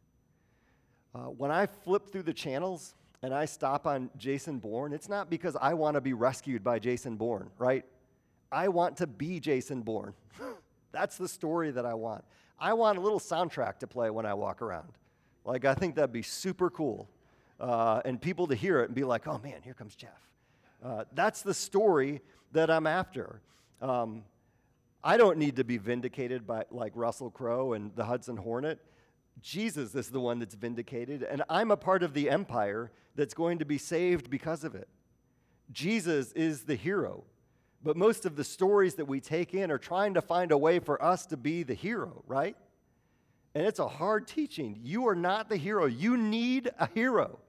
Uh, 1.15 1.19
when 1.27 1.51
I 1.51 1.67
flip 1.67 2.09
through 2.09 2.23
the 2.23 2.33
channels 2.33 2.93
and 3.21 3.33
I 3.33 3.45
stop 3.45 3.87
on 3.87 4.09
Jason 4.17 4.59
Bourne, 4.59 4.91
it's 4.91 5.07
not 5.07 5.29
because 5.29 5.55
I 5.55 5.73
want 5.73 5.95
to 5.95 6.01
be 6.01 6.11
rescued 6.11 6.65
by 6.65 6.79
Jason 6.79 7.15
Bourne, 7.15 7.49
right? 7.57 7.85
I 8.51 8.67
want 8.67 8.97
to 8.97 9.07
be 9.07 9.39
Jason 9.39 9.83
Bourne. 9.83 10.15
That's 10.91 11.17
the 11.17 11.29
story 11.29 11.71
that 11.71 11.85
I 11.85 11.93
want. 11.93 12.25
I 12.59 12.73
want 12.73 12.97
a 12.97 13.01
little 13.01 13.21
soundtrack 13.21 13.79
to 13.79 13.87
play 13.87 14.09
when 14.09 14.25
I 14.25 14.33
walk 14.33 14.61
around. 14.61 14.91
Like, 15.45 15.63
I 15.63 15.75
think 15.75 15.95
that'd 15.95 16.11
be 16.11 16.23
super 16.23 16.69
cool. 16.69 17.07
Uh, 17.57 18.01
and 18.03 18.19
people 18.19 18.47
to 18.47 18.55
hear 18.55 18.81
it 18.81 18.89
and 18.89 18.95
be 18.95 19.05
like, 19.05 19.29
oh 19.29 19.39
man, 19.41 19.61
here 19.63 19.75
comes 19.75 19.95
Jeff. 19.95 20.29
Uh, 20.83 21.05
that's 21.13 21.41
the 21.41 21.53
story 21.53 22.19
that 22.51 22.69
I'm 22.69 22.85
after. 22.85 23.39
Um, 23.81 24.23
I 25.03 25.17
don't 25.17 25.37
need 25.37 25.57
to 25.57 25.63
be 25.63 25.77
vindicated 25.77 26.47
by 26.47 26.65
like 26.71 26.93
Russell 26.95 27.29
Crowe 27.29 27.73
and 27.73 27.93
the 27.95 28.05
Hudson 28.05 28.37
Hornet. 28.37 28.79
Jesus 29.41 29.95
is 29.95 30.09
the 30.09 30.19
one 30.19 30.39
that's 30.39 30.55
vindicated, 30.55 31.23
and 31.23 31.43
I'm 31.49 31.71
a 31.71 31.77
part 31.77 32.03
of 32.03 32.13
the 32.13 32.29
empire 32.29 32.91
that's 33.15 33.33
going 33.33 33.59
to 33.59 33.65
be 33.65 33.77
saved 33.77 34.29
because 34.29 34.63
of 34.63 34.75
it. 34.75 34.87
Jesus 35.71 36.31
is 36.33 36.63
the 36.63 36.75
hero. 36.75 37.23
But 37.83 37.97
most 37.97 38.25
of 38.25 38.35
the 38.35 38.43
stories 38.43 38.95
that 38.95 39.05
we 39.05 39.19
take 39.19 39.53
in 39.53 39.69
are 39.69 39.77
trying 39.77 40.13
to 40.13 40.21
find 40.21 40.51
a 40.51 40.57
way 40.57 40.79
for 40.79 41.03
us 41.03 41.25
to 41.27 41.37
be 41.37 41.63
the 41.63 41.73
hero, 41.73 42.23
right? 42.27 42.55
And 43.55 43.67
it's 43.67 43.79
a 43.79 43.87
hard 43.87 44.27
teaching. 44.27 44.79
You 44.81 45.07
are 45.07 45.15
not 45.15 45.49
the 45.49 45.57
hero. 45.57 45.85
You 45.85 46.15
need 46.15 46.71
a 46.79 46.87
hero. 46.93 47.39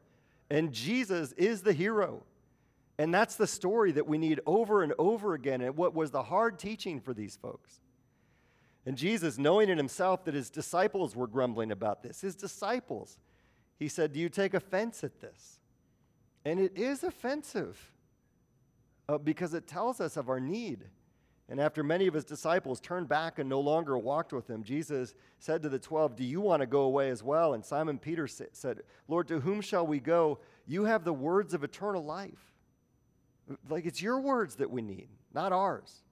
And 0.50 0.72
Jesus 0.72 1.32
is 1.32 1.62
the 1.62 1.72
hero. 1.72 2.24
And 2.98 3.12
that's 3.12 3.36
the 3.36 3.46
story 3.46 3.92
that 3.92 4.06
we 4.06 4.18
need 4.18 4.40
over 4.46 4.82
and 4.82 4.92
over 4.98 5.34
again. 5.34 5.60
And 5.60 5.76
what 5.76 5.94
was 5.94 6.10
the 6.10 6.22
hard 6.22 6.58
teaching 6.58 7.00
for 7.00 7.12
these 7.12 7.36
folks? 7.36 7.80
And 8.86 8.96
Jesus, 8.96 9.38
knowing 9.38 9.68
in 9.68 9.78
himself 9.78 10.24
that 10.24 10.34
his 10.34 10.50
disciples 10.50 11.16
were 11.16 11.26
grumbling 11.26 11.72
about 11.72 12.02
this, 12.02 12.20
his 12.20 12.36
disciples, 12.36 13.18
he 13.78 13.88
said, 13.88 14.12
Do 14.12 14.20
you 14.20 14.28
take 14.28 14.54
offense 14.54 15.02
at 15.02 15.20
this? 15.20 15.58
And 16.44 16.60
it 16.60 16.76
is 16.76 17.02
offensive 17.02 17.92
uh, 19.08 19.18
because 19.18 19.54
it 19.54 19.66
tells 19.66 20.00
us 20.00 20.16
of 20.16 20.28
our 20.28 20.40
need. 20.40 20.84
And 21.48 21.60
after 21.60 21.82
many 21.82 22.06
of 22.06 22.14
his 22.14 22.24
disciples 22.24 22.80
turned 22.80 23.08
back 23.08 23.38
and 23.38 23.48
no 23.48 23.60
longer 23.60 23.98
walked 23.98 24.32
with 24.32 24.48
him, 24.48 24.62
Jesus 24.62 25.14
said 25.38 25.62
to 25.62 25.68
the 25.68 25.78
twelve, 25.78 26.16
Do 26.16 26.24
you 26.24 26.40
want 26.40 26.60
to 26.60 26.66
go 26.66 26.82
away 26.82 27.10
as 27.10 27.22
well? 27.22 27.54
And 27.54 27.64
Simon 27.64 27.98
Peter 27.98 28.26
said, 28.26 28.82
Lord, 29.08 29.28
to 29.28 29.40
whom 29.40 29.60
shall 29.60 29.86
we 29.86 30.00
go? 30.00 30.38
You 30.66 30.84
have 30.84 31.04
the 31.04 31.12
words 31.12 31.52
of 31.52 31.64
eternal 31.64 32.04
life. 32.04 32.53
Like 33.68 33.84
it's 33.84 34.00
your 34.00 34.20
words 34.20 34.56
that 34.56 34.70
we 34.70 34.82
need, 34.82 35.08
not 35.32 35.52
ours. 35.52 36.02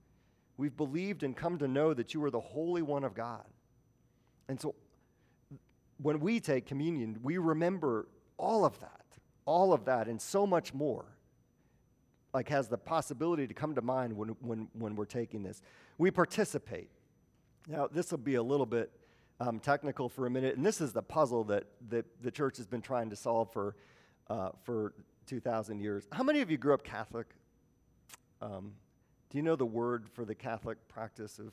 We've 0.56 0.76
believed 0.76 1.22
and 1.22 1.36
come 1.36 1.58
to 1.58 1.68
know 1.68 1.94
that 1.94 2.14
you 2.14 2.22
are 2.24 2.30
the 2.30 2.40
Holy 2.40 2.82
One 2.82 3.04
of 3.04 3.14
God. 3.14 3.44
And 4.48 4.60
so 4.60 4.74
when 5.98 6.20
we 6.20 6.40
take 6.40 6.66
communion, 6.66 7.18
we 7.22 7.38
remember 7.38 8.08
all 8.36 8.64
of 8.64 8.78
that, 8.80 9.06
all 9.44 9.72
of 9.72 9.84
that, 9.86 10.08
and 10.08 10.20
so 10.20 10.46
much 10.46 10.74
more. 10.74 11.06
Like 12.34 12.48
has 12.48 12.68
the 12.68 12.78
possibility 12.78 13.46
to 13.46 13.54
come 13.54 13.74
to 13.74 13.82
mind 13.82 14.14
when, 14.16 14.30
when, 14.40 14.68
when 14.72 14.96
we're 14.96 15.04
taking 15.04 15.42
this. 15.42 15.60
We 15.98 16.10
participate. 16.10 16.90
Now, 17.68 17.88
this 17.92 18.10
will 18.10 18.18
be 18.18 18.36
a 18.36 18.42
little 18.42 18.66
bit 18.66 18.90
um, 19.38 19.58
technical 19.58 20.08
for 20.08 20.26
a 20.26 20.30
minute, 20.30 20.56
and 20.56 20.64
this 20.64 20.80
is 20.80 20.92
the 20.92 21.02
puzzle 21.02 21.44
that, 21.44 21.64
that 21.90 22.06
the 22.22 22.30
church 22.30 22.56
has 22.56 22.66
been 22.66 22.80
trying 22.80 23.10
to 23.10 23.16
solve 23.16 23.52
for, 23.52 23.76
uh, 24.30 24.50
for 24.64 24.94
2,000 25.26 25.80
years. 25.80 26.06
How 26.12 26.22
many 26.22 26.40
of 26.40 26.50
you 26.50 26.58
grew 26.58 26.74
up 26.74 26.84
Catholic? 26.84 27.26
Um, 28.40 28.72
do 29.30 29.38
you 29.38 29.42
know 29.42 29.56
the 29.56 29.66
word 29.66 30.08
for 30.08 30.24
the 30.24 30.34
Catholic 30.34 30.76
practice 30.88 31.38
of? 31.38 31.52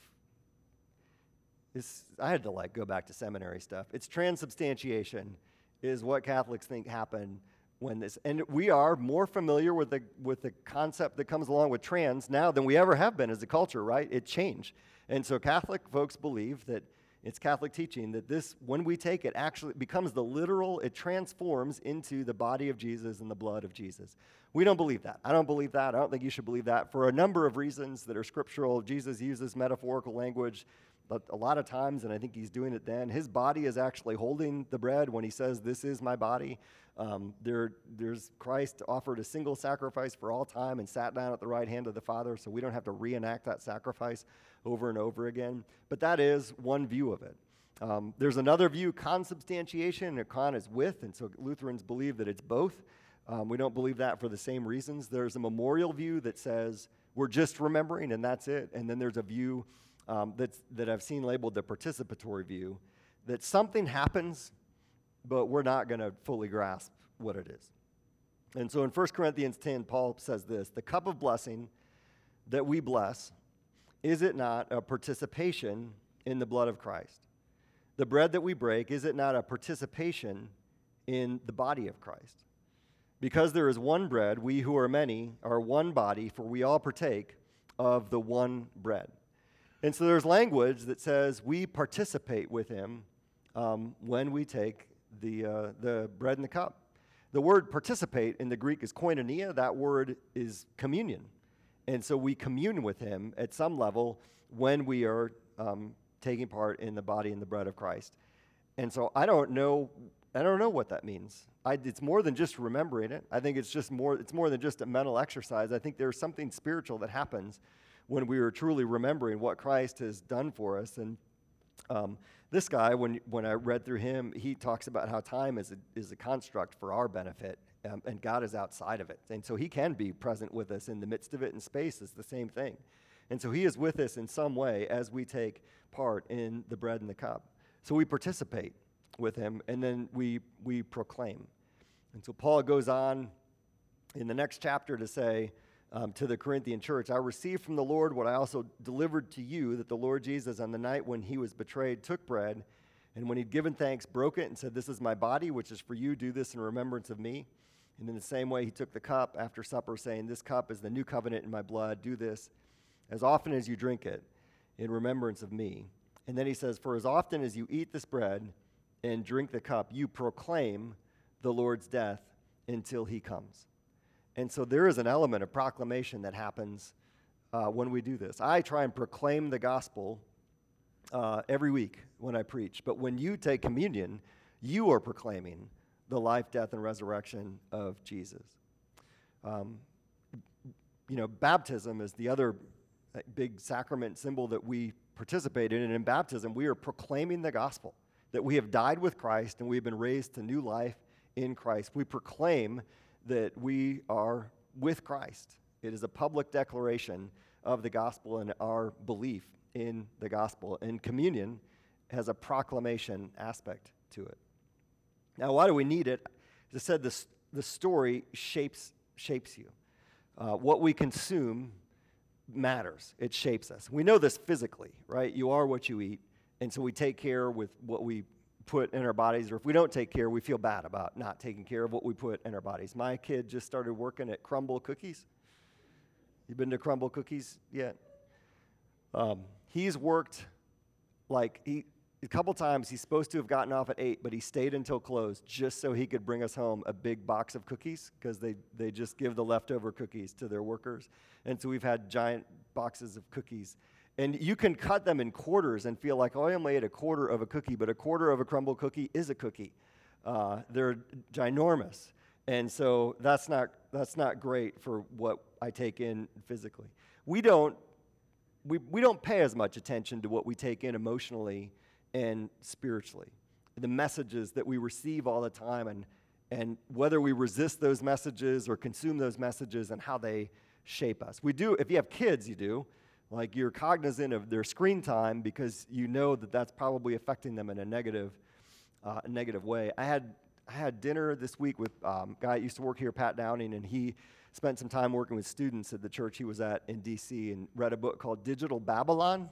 It's, 1.76 2.04
I 2.20 2.30
had 2.30 2.44
to 2.44 2.52
like 2.52 2.74
go 2.74 2.84
back 2.84 3.06
to 3.08 3.14
seminary 3.14 3.62
stuff. 3.62 3.88
It's 3.94 4.08
transubstantiation, 4.08 5.36
is 5.82 6.04
what 6.04 6.24
Catholics 6.24 6.66
think 6.66 6.88
happened 6.88 7.40
when 7.80 8.00
this, 8.00 8.18
and 8.26 8.42
we 8.50 8.70
are 8.70 8.96
more 8.98 9.26
familiar 9.26 9.74
with 9.74 9.90
the 9.90 10.02
with 10.22 10.42
the 10.42 10.52
concept 10.66 11.16
that 11.18 11.26
comes 11.26 11.48
along 11.48 11.70
with 11.70 11.82
trans 11.82 12.30
now 12.30 12.52
than 12.52 12.66
we 12.66 12.76
ever 12.76 12.96
have 12.96 13.16
been 13.16 13.30
as 13.30 13.42
a 13.42 13.48
culture. 13.48 13.84
Right? 13.84 14.08
It 14.12 14.26
changed, 14.26 14.76
and 15.08 15.26
so 15.26 15.40
Catholic 15.40 15.88
folks 15.90 16.18
believe 16.18 16.66
that 16.66 16.84
it's 17.24 17.40
Catholic 17.40 17.74
teaching 17.74 18.12
that 18.14 18.28
this, 18.28 18.56
when 18.66 18.84
we 18.84 18.96
take 18.96 19.26
it, 19.26 19.34
actually 19.36 19.74
becomes 19.74 20.12
the 20.14 20.24
literal, 20.24 20.80
it 20.80 20.94
transforms 20.94 21.80
into 21.80 22.24
the 22.24 22.34
body 22.34 22.70
of 22.70 22.78
Jesus 22.78 23.20
and 23.20 23.30
the 23.30 23.36
blood 23.36 23.64
of 23.64 23.74
Jesus. 23.74 24.16
We 24.54 24.64
don't 24.64 24.78
believe 24.78 25.04
that. 25.04 25.20
I 25.24 25.32
don't 25.32 25.46
believe 25.46 25.74
that. 25.74 25.96
I 25.96 26.00
don't 26.00 26.10
think 26.10 26.24
you 26.24 26.30
should 26.30 26.46
believe 26.46 26.66
that 26.66 26.92
for 26.92 27.10
a 27.10 27.12
number 27.12 27.46
of 27.46 27.58
reasons 27.58 28.04
that 28.04 28.18
are 28.18 28.24
scriptural. 28.24 28.82
Jesus 28.82 29.22
uses 29.22 29.56
metaphorical 29.56 30.14
language 30.14 30.66
but 31.10 31.24
a 31.32 31.36
lot 31.36 31.58
of 31.58 31.66
times, 31.66 32.04
and 32.04 32.14
I 32.14 32.20
think 32.20 32.36
he's 32.36 32.52
doing 32.52 32.72
it 32.72 32.86
then. 32.86 33.10
His 33.10 33.28
body 33.28 33.66
is 33.66 33.80
actually 33.80 34.14
holding 34.14 34.68
the 34.70 34.78
bread 34.78 35.10
when 35.10 35.24
he 35.24 35.32
says, 35.32 35.60
This 35.60 35.84
is 35.84 36.04
my 36.04 36.16
body. 36.16 36.60
Um, 36.98 37.34
there, 37.42 37.74
there's 37.98 38.30
Christ 38.38 38.84
offered 38.88 39.20
a 39.20 39.24
single 39.24 39.56
sacrifice 39.56 40.14
for 40.14 40.32
all 40.32 40.46
time 40.46 40.78
and 40.80 40.88
sat 40.88 41.16
down 41.16 41.34
at 41.34 41.40
the 41.40 41.48
right 41.48 41.68
hand 41.68 41.88
of 41.88 41.96
the 41.96 42.02
Father, 42.02 42.38
so 42.38 42.52
we 42.52 42.62
don't 42.62 42.74
have 42.74 42.84
to 42.84 42.92
reenact 42.92 43.46
that 43.46 43.64
sacrifice 43.64 44.26
over 44.66 44.90
and 44.90 44.98
over 44.98 45.28
again. 45.28 45.64
But 45.90 46.00
that 46.02 46.20
is 46.20 46.54
one 46.58 46.88
view 46.88 47.12
of 47.12 47.24
it. 47.24 47.36
Um, 47.82 48.14
there's 48.18 48.38
another 48.38 48.68
view, 48.68 48.92
consubstantiation, 48.92 50.18
and 50.18 50.28
con 50.28 50.54
is 50.54 50.68
with, 50.70 51.04
and 51.04 51.16
so 51.16 51.32
Lutherans 51.38 51.82
believe 51.82 52.18
that 52.18 52.28
it's 52.28 52.42
both. 52.42 52.84
Um, 53.28 53.48
we 53.48 53.58
don't 53.58 53.74
believe 53.74 53.98
that 53.98 54.20
for 54.20 54.28
the 54.28 54.38
same 54.38 54.68
reasons. 54.68 55.08
There's 55.08 55.36
a 55.36 55.40
memorial 55.40 55.94
view 55.94 56.20
that 56.22 56.38
says 56.38 56.90
we're 57.16 57.28
just 57.28 57.60
remembering 57.60 58.12
and 58.12 58.24
that's 58.24 58.48
it. 58.48 58.70
And 58.74 58.90
then 58.90 59.00
there's 59.00 59.18
a 59.18 59.22
view 59.22 59.66
um, 60.08 60.34
that 60.38 60.90
I've 60.90 61.04
seen 61.04 61.24
labeled 61.24 61.54
the 61.54 61.64
participatory 61.64 62.46
view 62.46 62.80
that 63.28 63.44
something 63.44 63.86
happens 63.86 64.52
but 65.26 65.46
we're 65.48 65.64
not 65.64 65.88
going 65.88 66.00
to 66.00 66.12
fully 66.24 66.48
grasp 66.48 66.92
what 67.18 67.36
it 67.36 67.48
is. 67.48 67.70
And 68.56 68.72
so 68.72 68.84
in 68.84 68.90
1 68.90 69.08
Corinthians 69.08 69.58
10, 69.58 69.84
Paul 69.84 70.16
says 70.18 70.44
this 70.46 70.70
The 70.70 70.82
cup 70.82 71.08
of 71.08 71.20
blessing 71.20 71.70
that 72.48 72.66
we 72.66 72.80
bless 72.80 73.32
is 74.04 74.22
it 74.22 74.36
not 74.36 74.68
a 74.72 74.82
participation 74.82 75.92
in 76.26 76.40
the 76.40 76.46
blood 76.46 76.68
of 76.68 76.80
Christ? 76.80 77.28
The 77.98 78.06
bread 78.06 78.32
that 78.32 78.42
we 78.42 78.54
break, 78.54 78.92
is 78.92 79.04
it 79.04 79.16
not 79.16 79.36
a 79.36 79.44
participation 79.44 80.50
in 81.08 81.42
the 81.46 81.52
body 81.52 81.88
of 81.88 82.00
Christ? 82.00 82.44
Because 83.20 83.52
there 83.52 83.68
is 83.68 83.78
one 83.78 84.08
bread, 84.08 84.40
we 84.40 84.62
who 84.62 84.78
are 84.78 84.88
many 84.88 85.32
are 85.44 85.60
one 85.60 85.92
body, 85.92 86.30
for 86.30 86.44
we 86.44 86.64
all 86.64 86.80
partake 86.80 87.36
of 87.78 88.10
the 88.10 88.20
one 88.20 88.68
bread. 88.78 89.10
And 89.84 89.94
so 89.94 90.06
there's 90.06 90.26
language 90.26 90.84
that 90.84 91.02
says 91.02 91.44
we 91.44 91.66
participate 91.66 92.50
with 92.50 92.70
him 92.70 93.04
um, 93.56 93.96
when 94.00 94.32
we 94.32 94.46
take 94.46 94.88
the, 95.22 95.46
uh, 95.46 95.68
the 95.82 96.10
bread 96.18 96.38
and 96.38 96.44
the 96.44 96.50
cup. 96.50 96.82
The 97.32 97.42
word 97.42 97.70
participate 97.70 98.38
in 98.40 98.50
the 98.50 98.58
Greek 98.58 98.84
is 98.84 98.92
koinonia. 98.92 99.54
That 99.54 99.76
word 99.76 100.16
is 100.34 100.66
communion. 100.78 101.26
And 101.90 102.06
so 102.06 102.16
we 102.16 102.36
commune 102.36 102.84
with 102.84 103.00
him 103.00 103.34
at 103.36 103.52
some 103.52 103.80
level 103.80 104.20
when 104.56 104.86
we 104.86 105.06
are 105.06 105.32
um, 105.58 105.96
taking 106.22 106.46
part 106.46 106.80
in 106.80 106.94
the 106.94 107.02
body 107.02 107.32
and 107.32 107.42
the 107.42 107.48
bread 107.48 107.66
of 107.66 107.76
Christ. 107.76 108.14
And 108.78 108.94
so 108.94 109.12
I 109.16 109.26
don't 109.26 109.50
know, 109.50 109.90
I 110.36 110.44
don't 110.44 110.60
know 110.60 110.70
what 110.70 110.90
that 110.90 111.04
means. 111.04 111.48
I, 111.66 111.80
it's 111.84 112.00
more 112.00 112.22
than 112.22 112.36
just 112.36 112.60
remembering 112.60 113.12
it. 113.12 113.26
I 113.32 113.40
think 113.40 113.58
it's 113.58 113.72
just 113.72 113.90
more, 113.90 114.14
it's 114.14 114.36
more 114.36 114.52
than 114.52 114.62
just 114.62 114.82
a 114.82 114.86
mental 114.86 115.18
exercise. 115.18 115.72
I 115.72 115.80
think 115.80 115.98
there's 115.98 116.20
something 116.20 116.52
spiritual 116.52 117.00
that 117.00 117.10
happens 117.10 117.60
when 118.06 118.28
we 118.28 118.38
are 118.38 118.52
truly 118.52 118.84
remembering 118.84 119.40
what 119.40 119.58
Christ 119.58 119.98
has 119.98 120.22
done 120.22 120.52
for 120.52 120.78
us. 120.78 121.00
And 121.00 121.18
um, 121.90 122.18
this 122.52 122.68
guy, 122.68 122.96
when, 122.96 123.20
when 123.30 123.46
I 123.46 123.54
read 123.54 123.86
through 123.86 124.00
him, 124.00 124.34
he 124.36 124.56
talks 124.56 124.88
about 124.88 125.10
how 125.10 125.20
time 125.20 125.58
is 125.58 125.72
a, 125.72 125.78
is 125.96 126.12
a 126.12 126.16
construct 126.16 126.76
for 126.80 126.92
our 126.94 127.08
benefit, 127.08 127.60
um, 127.90 128.02
and 128.06 128.22
God 128.22 128.44
is 128.44 128.56
outside 128.56 129.02
of 129.02 129.10
it. 129.10 129.20
And 129.30 129.46
so 129.46 129.56
he 129.56 129.70
can 129.70 129.94
be 129.94 130.12
present 130.12 130.54
with 130.54 130.72
us 130.72 130.90
in 130.90 131.00
the 131.00 131.08
midst 131.08 131.34
of 131.34 131.44
it, 131.44 131.54
and 131.54 131.62
space 131.62 132.02
is 132.02 132.12
the 132.12 132.24
same 132.24 132.50
thing. 132.50 132.78
And 133.30 133.40
so 133.40 133.52
he 133.52 133.66
is 133.66 133.78
with 133.78 134.00
us 134.00 134.18
in 134.18 134.28
some 134.28 134.56
way 134.56 134.88
as 134.88 135.12
we 135.12 135.26
take 135.26 135.64
part 135.92 136.26
in 136.30 136.64
the 136.70 136.78
bread 136.78 137.02
and 137.02 137.10
the 137.10 137.14
cup. 137.16 137.50
So 137.84 137.94
we 137.94 138.06
participate 138.06 138.74
with 139.20 139.36
him, 139.36 139.62
and 139.68 139.84
then 139.84 140.10
we, 140.14 140.40
we 140.64 140.82
proclaim. 140.82 141.48
And 142.14 142.26
so 142.26 142.34
Paul 142.34 142.64
goes 142.64 142.90
on 142.90 143.30
in 144.16 144.28
the 144.28 144.34
next 144.34 144.62
chapter 144.62 144.98
to 144.98 145.08
say, 145.08 145.52
um, 145.92 146.14
to 146.14 146.28
the 146.28 146.38
Corinthian 146.38 146.80
church. 146.80 147.10
I 147.10 147.18
received 147.18 147.64
from 147.64 147.76
the 147.76 147.84
Lord 147.84 148.14
what 148.14 148.28
I 148.28 148.34
also 148.34 148.66
delivered 148.84 149.32
to 149.32 149.42
you 149.42 149.76
that 149.78 149.90
the 149.90 149.98
Lord 149.98 150.24
Jesus, 150.24 150.60
on 150.60 150.72
the 150.72 150.78
night 150.78 151.06
when 151.06 151.22
he 151.22 151.38
was 151.38 151.54
betrayed, 151.54 152.04
took 152.04 152.26
bread, 152.26 152.64
and 153.16 153.28
when 153.28 153.38
he'd 153.38 153.50
given 153.50 153.74
thanks, 153.74 154.06
broke 154.06 154.38
it 154.38 154.48
and 154.48 154.58
said, 154.58 154.76
This 154.76 154.88
is 154.88 155.02
my 155.02 155.16
body, 155.16 155.52
which 155.52 155.72
is 155.72 155.80
for 155.80 155.94
you. 155.94 156.16
Do 156.16 156.32
this 156.32 156.54
in 156.54 156.60
remembrance 156.60 157.10
of 157.10 157.20
me. 157.20 157.46
And 158.00 158.08
in 158.08 158.16
the 158.16 158.22
same 158.22 158.50
way, 158.50 158.64
he 158.64 158.72
took 158.72 158.94
the 158.94 159.00
cup 159.00 159.36
after 159.38 159.64
supper, 159.64 159.98
saying, 159.98 160.28
This 160.28 160.42
cup 160.42 160.72
is 160.72 160.80
the 160.80 160.90
new 160.90 161.04
covenant 161.04 161.44
in 161.44 161.52
my 161.52 161.62
blood. 161.62 162.02
Do 162.02 162.16
this 162.16 162.50
as 163.10 163.24
often 163.24 163.52
as 163.52 163.68
you 163.68 163.76
drink 163.76 164.06
it 164.06 164.24
in 164.78 164.92
remembrance 164.92 165.42
of 165.42 165.52
me. 165.52 165.88
And 166.28 166.38
then 166.38 166.46
he 166.46 166.54
says, 166.54 166.78
For 166.78 166.96
as 166.96 167.06
often 167.06 167.44
as 167.44 167.58
you 167.58 167.68
eat 167.70 167.92
this 167.92 168.06
bread 168.06 168.54
and 169.04 169.26
drink 169.26 169.52
the 169.52 169.60
cup, 169.60 169.90
you 169.92 170.08
proclaim 170.08 170.96
the 171.42 171.52
Lord's 171.52 171.88
death 171.88 172.22
until 172.68 173.06
he 173.06 173.20
comes. 173.20 173.66
And 174.40 174.50
so 174.50 174.64
there 174.64 174.88
is 174.88 174.98
an 174.98 175.06
element 175.06 175.44
of 175.44 175.52
proclamation 175.52 176.22
that 176.22 176.34
happens 176.34 176.94
uh, 177.52 177.66
when 177.66 177.92
we 177.92 178.02
do 178.02 178.16
this. 178.16 178.40
I 178.40 178.62
try 178.62 178.86
and 178.86 178.96
proclaim 178.96 179.50
the 179.50 179.60
gospel 179.60 180.18
uh, 181.12 181.42
every 181.50 181.72
week 181.72 182.06
when 182.20 182.38
I 182.38 182.44
preach, 182.44 182.84
but 182.86 182.98
when 182.98 183.18
you 183.18 183.36
take 183.36 183.62
communion, 183.62 184.22
you 184.62 184.92
are 184.92 185.02
proclaiming 185.02 185.68
the 186.08 186.22
life, 186.22 186.52
death, 186.52 186.72
and 186.72 186.82
resurrection 186.82 187.60
of 187.74 188.02
Jesus. 188.06 188.46
Um, 189.44 189.78
you 191.10 191.18
know, 191.18 191.28
baptism 191.28 192.00
is 192.00 192.14
the 192.14 192.30
other 192.30 192.56
uh, 193.16 193.20
big 193.36 193.60
sacrament 193.60 194.18
symbol 194.18 194.48
that 194.48 194.64
we 194.64 194.94
participate 195.16 195.74
in. 195.74 195.82
And 195.82 195.92
in 195.92 196.04
baptism, 196.04 196.54
we 196.54 196.68
are 196.68 196.76
proclaiming 196.76 197.42
the 197.42 197.52
gospel 197.52 197.94
that 198.32 198.42
we 198.42 198.56
have 198.56 198.72
died 198.72 199.00
with 199.00 199.18
Christ 199.18 199.60
and 199.60 199.68
we've 199.68 199.84
been 199.84 199.98
raised 199.98 200.36
to 200.36 200.44
new 200.44 200.62
life 200.62 200.96
in 201.36 201.56
Christ. 201.56 201.92
We 201.94 202.06
proclaim 202.06 202.84
that 203.26 203.58
we 203.58 204.02
are 204.10 204.52
with 204.80 205.04
Christ. 205.04 205.56
It 205.82 205.94
is 205.94 206.04
a 206.04 206.08
public 206.08 206.52
declaration 206.52 207.32
of 207.64 207.84
the 207.84 207.90
gospel 207.90 208.40
and 208.40 208.54
our 208.60 208.92
belief 209.06 209.46
in 209.74 210.08
the 210.20 210.30
gospel. 210.30 210.78
And 210.82 211.02
communion 211.02 211.60
has 212.08 212.30
a 212.30 212.34
proclamation 212.34 213.32
aspect 213.38 213.92
to 214.12 214.26
it. 214.26 214.38
Now, 215.38 215.54
why 215.54 215.68
do 215.68 215.74
we 215.74 215.84
need 215.84 216.08
it? 216.08 216.26
As 216.74 216.82
I 216.82 216.84
said, 216.84 217.04
this, 217.04 217.28
the 217.54 217.64
story 217.64 218.24
shapes, 218.34 218.92
shapes 219.16 219.58
you. 219.58 219.70
Uh, 220.38 220.56
what 220.56 220.82
we 220.82 220.94
consume 220.94 221.72
matters, 222.54 223.14
it 223.20 223.34
shapes 223.34 223.72
us. 223.72 223.90
We 223.92 224.04
know 224.04 224.18
this 224.18 224.38
physically, 224.38 224.92
right? 225.08 225.34
You 225.34 225.52
are 225.52 225.68
what 225.68 225.90
you 225.90 226.02
eat. 226.02 226.20
And 226.62 226.74
so 226.74 226.82
we 226.82 226.92
take 226.92 227.18
care 227.18 227.50
with 227.50 227.70
what 227.86 228.04
we 228.04 228.24
put 228.70 228.94
in 228.94 229.04
our 229.04 229.14
bodies, 229.14 229.52
or 229.52 229.56
if 229.56 229.66
we 229.66 229.74
don't 229.74 229.92
take 229.92 230.12
care, 230.12 230.30
we 230.30 230.42
feel 230.42 230.60
bad 230.60 230.86
about 230.86 231.18
not 231.18 231.40
taking 231.40 231.64
care 231.64 231.84
of 231.84 231.92
what 231.92 232.06
we 232.06 232.14
put 232.14 232.40
in 232.46 232.54
our 232.54 232.62
bodies. 232.62 232.96
My 232.96 233.18
kid 233.18 233.50
just 233.50 233.66
started 233.66 233.94
working 233.94 234.30
at 234.30 234.44
Crumbl 234.44 234.84
Cookies. 234.84 235.26
You 236.48 236.54
been 236.54 236.70
to 236.70 236.78
Crumbl 236.78 237.12
Cookies 237.12 237.58
yet? 237.72 237.96
Um, 239.16 239.42
he's 239.66 239.98
worked 239.98 240.46
like 241.30 241.62
he 241.66 241.86
a 242.22 242.28
couple 242.28 242.54
times 242.54 242.90
he's 242.90 243.02
supposed 243.02 243.32
to 243.32 243.38
have 243.38 243.48
gotten 243.48 243.72
off 243.72 243.90
at 243.90 243.96
8 243.98 244.22
but 244.22 244.34
he 244.34 244.40
stayed 244.40 244.74
until 244.74 245.00
close 245.00 245.40
just 245.40 245.80
so 245.80 245.94
he 245.94 246.06
could 246.06 246.26
bring 246.26 246.44
us 246.44 246.54
home 246.54 246.84
a 246.86 246.92
big 246.92 247.26
box 247.26 247.56
of 247.56 247.66
cookies 247.66 248.12
because 248.20 248.40
they, 248.40 248.56
they 248.76 248.92
just 248.92 249.18
give 249.18 249.36
the 249.36 249.44
leftover 249.44 249.92
cookies 249.92 250.34
to 250.34 250.48
their 250.48 250.62
workers 250.62 251.08
and 251.46 251.62
so 251.62 251.70
we've 251.70 251.84
had 251.84 252.10
giant 252.10 252.46
boxes 252.74 253.16
of 253.16 253.30
cookies 253.32 253.78
and 254.20 254.38
you 254.42 254.58
can 254.58 254.76
cut 254.76 255.06
them 255.06 255.22
in 255.22 255.32
quarters 255.32 255.86
and 255.86 255.98
feel 255.98 256.18
like, 256.18 256.36
oh, 256.36 256.44
I 256.44 256.54
only 256.54 256.76
ate 256.76 256.84
a 256.84 256.90
quarter 256.90 257.26
of 257.26 257.42
a 257.42 257.46
cookie, 257.46 257.76
but 257.76 257.88
a 257.88 257.94
quarter 257.94 258.30
of 258.32 258.42
a 258.42 258.46
Crumbl 258.46 258.78
cookie 258.78 259.10
is 259.14 259.30
a 259.30 259.36
cookie. 259.36 259.72
Uh, 260.26 260.60
they're 260.70 260.98
ginormous. 261.34 262.12
And 262.46 262.70
so 262.70 263.16
that's 263.22 263.48
not, 263.48 263.70
that's 263.94 264.18
not 264.18 264.42
great 264.42 264.78
for 264.82 265.06
what 265.16 265.40
I 265.62 265.72
take 265.72 266.02
in 266.02 266.28
physically. 266.50 266.90
We 267.26 267.40
don't, 267.42 267.78
we, 268.66 268.80
we 268.92 269.00
don't 269.00 269.22
pay 269.22 269.40
as 269.40 269.56
much 269.56 269.78
attention 269.78 270.22
to 270.24 270.28
what 270.28 270.46
we 270.46 270.54
take 270.54 270.84
in 270.84 270.96
emotionally 270.96 271.72
and 272.14 272.50
spiritually. 272.62 273.30
The 273.78 273.88
messages 273.88 274.52
that 274.52 274.68
we 274.68 274.78
receive 274.78 275.28
all 275.28 275.40
the 275.40 275.50
time, 275.50 275.88
and, 275.88 276.06
and 276.52 276.76
whether 276.94 277.22
we 277.22 277.32
resist 277.32 277.80
those 277.80 278.04
messages 278.04 278.68
or 278.68 278.76
consume 278.76 279.18
those 279.18 279.40
messages 279.40 279.92
and 279.92 280.02
how 280.02 280.18
they 280.18 280.50
shape 280.84 281.24
us. 281.24 281.42
We 281.42 281.54
do, 281.54 281.76
if 281.80 281.90
you 281.90 281.96
have 281.96 282.10
kids, 282.10 282.50
you 282.50 282.56
do. 282.56 282.86
Like 283.32 283.56
you're 283.56 283.70
cognizant 283.70 284.34
of 284.34 284.50
their 284.50 284.64
screen 284.64 285.04
time 285.04 285.42
because 285.42 285.86
you 285.90 286.08
know 286.08 286.36
that 286.36 286.52
that's 286.52 286.72
probably 286.72 287.14
affecting 287.14 287.56
them 287.56 287.70
in 287.70 287.78
a 287.78 287.86
negative, 287.86 288.32
uh, 289.04 289.22
negative 289.28 289.66
way. 289.66 289.92
I 290.00 290.06
had, 290.06 290.34
I 290.68 290.72
had 290.72 291.00
dinner 291.00 291.36
this 291.36 291.60
week 291.60 291.78
with 291.78 291.92
um, 292.04 292.36
a 292.42 292.46
guy 292.46 292.56
that 292.56 292.64
used 292.64 292.78
to 292.78 292.82
work 292.82 292.98
here, 292.98 293.12
Pat 293.12 293.38
Downing, 293.38 293.76
and 293.76 293.86
he 293.86 294.16
spent 294.52 294.80
some 294.80 294.90
time 294.90 295.14
working 295.14 295.36
with 295.36 295.46
students 295.46 295.94
at 295.94 296.02
the 296.02 296.10
church 296.10 296.38
he 296.38 296.44
was 296.44 296.60
at 296.60 296.82
in 296.88 297.02
DC 297.02 297.54
and 297.54 297.68
read 297.76 297.94
a 297.94 297.98
book 297.98 298.18
called 298.18 298.44
Digital 298.44 298.80
Babylon. 298.80 299.48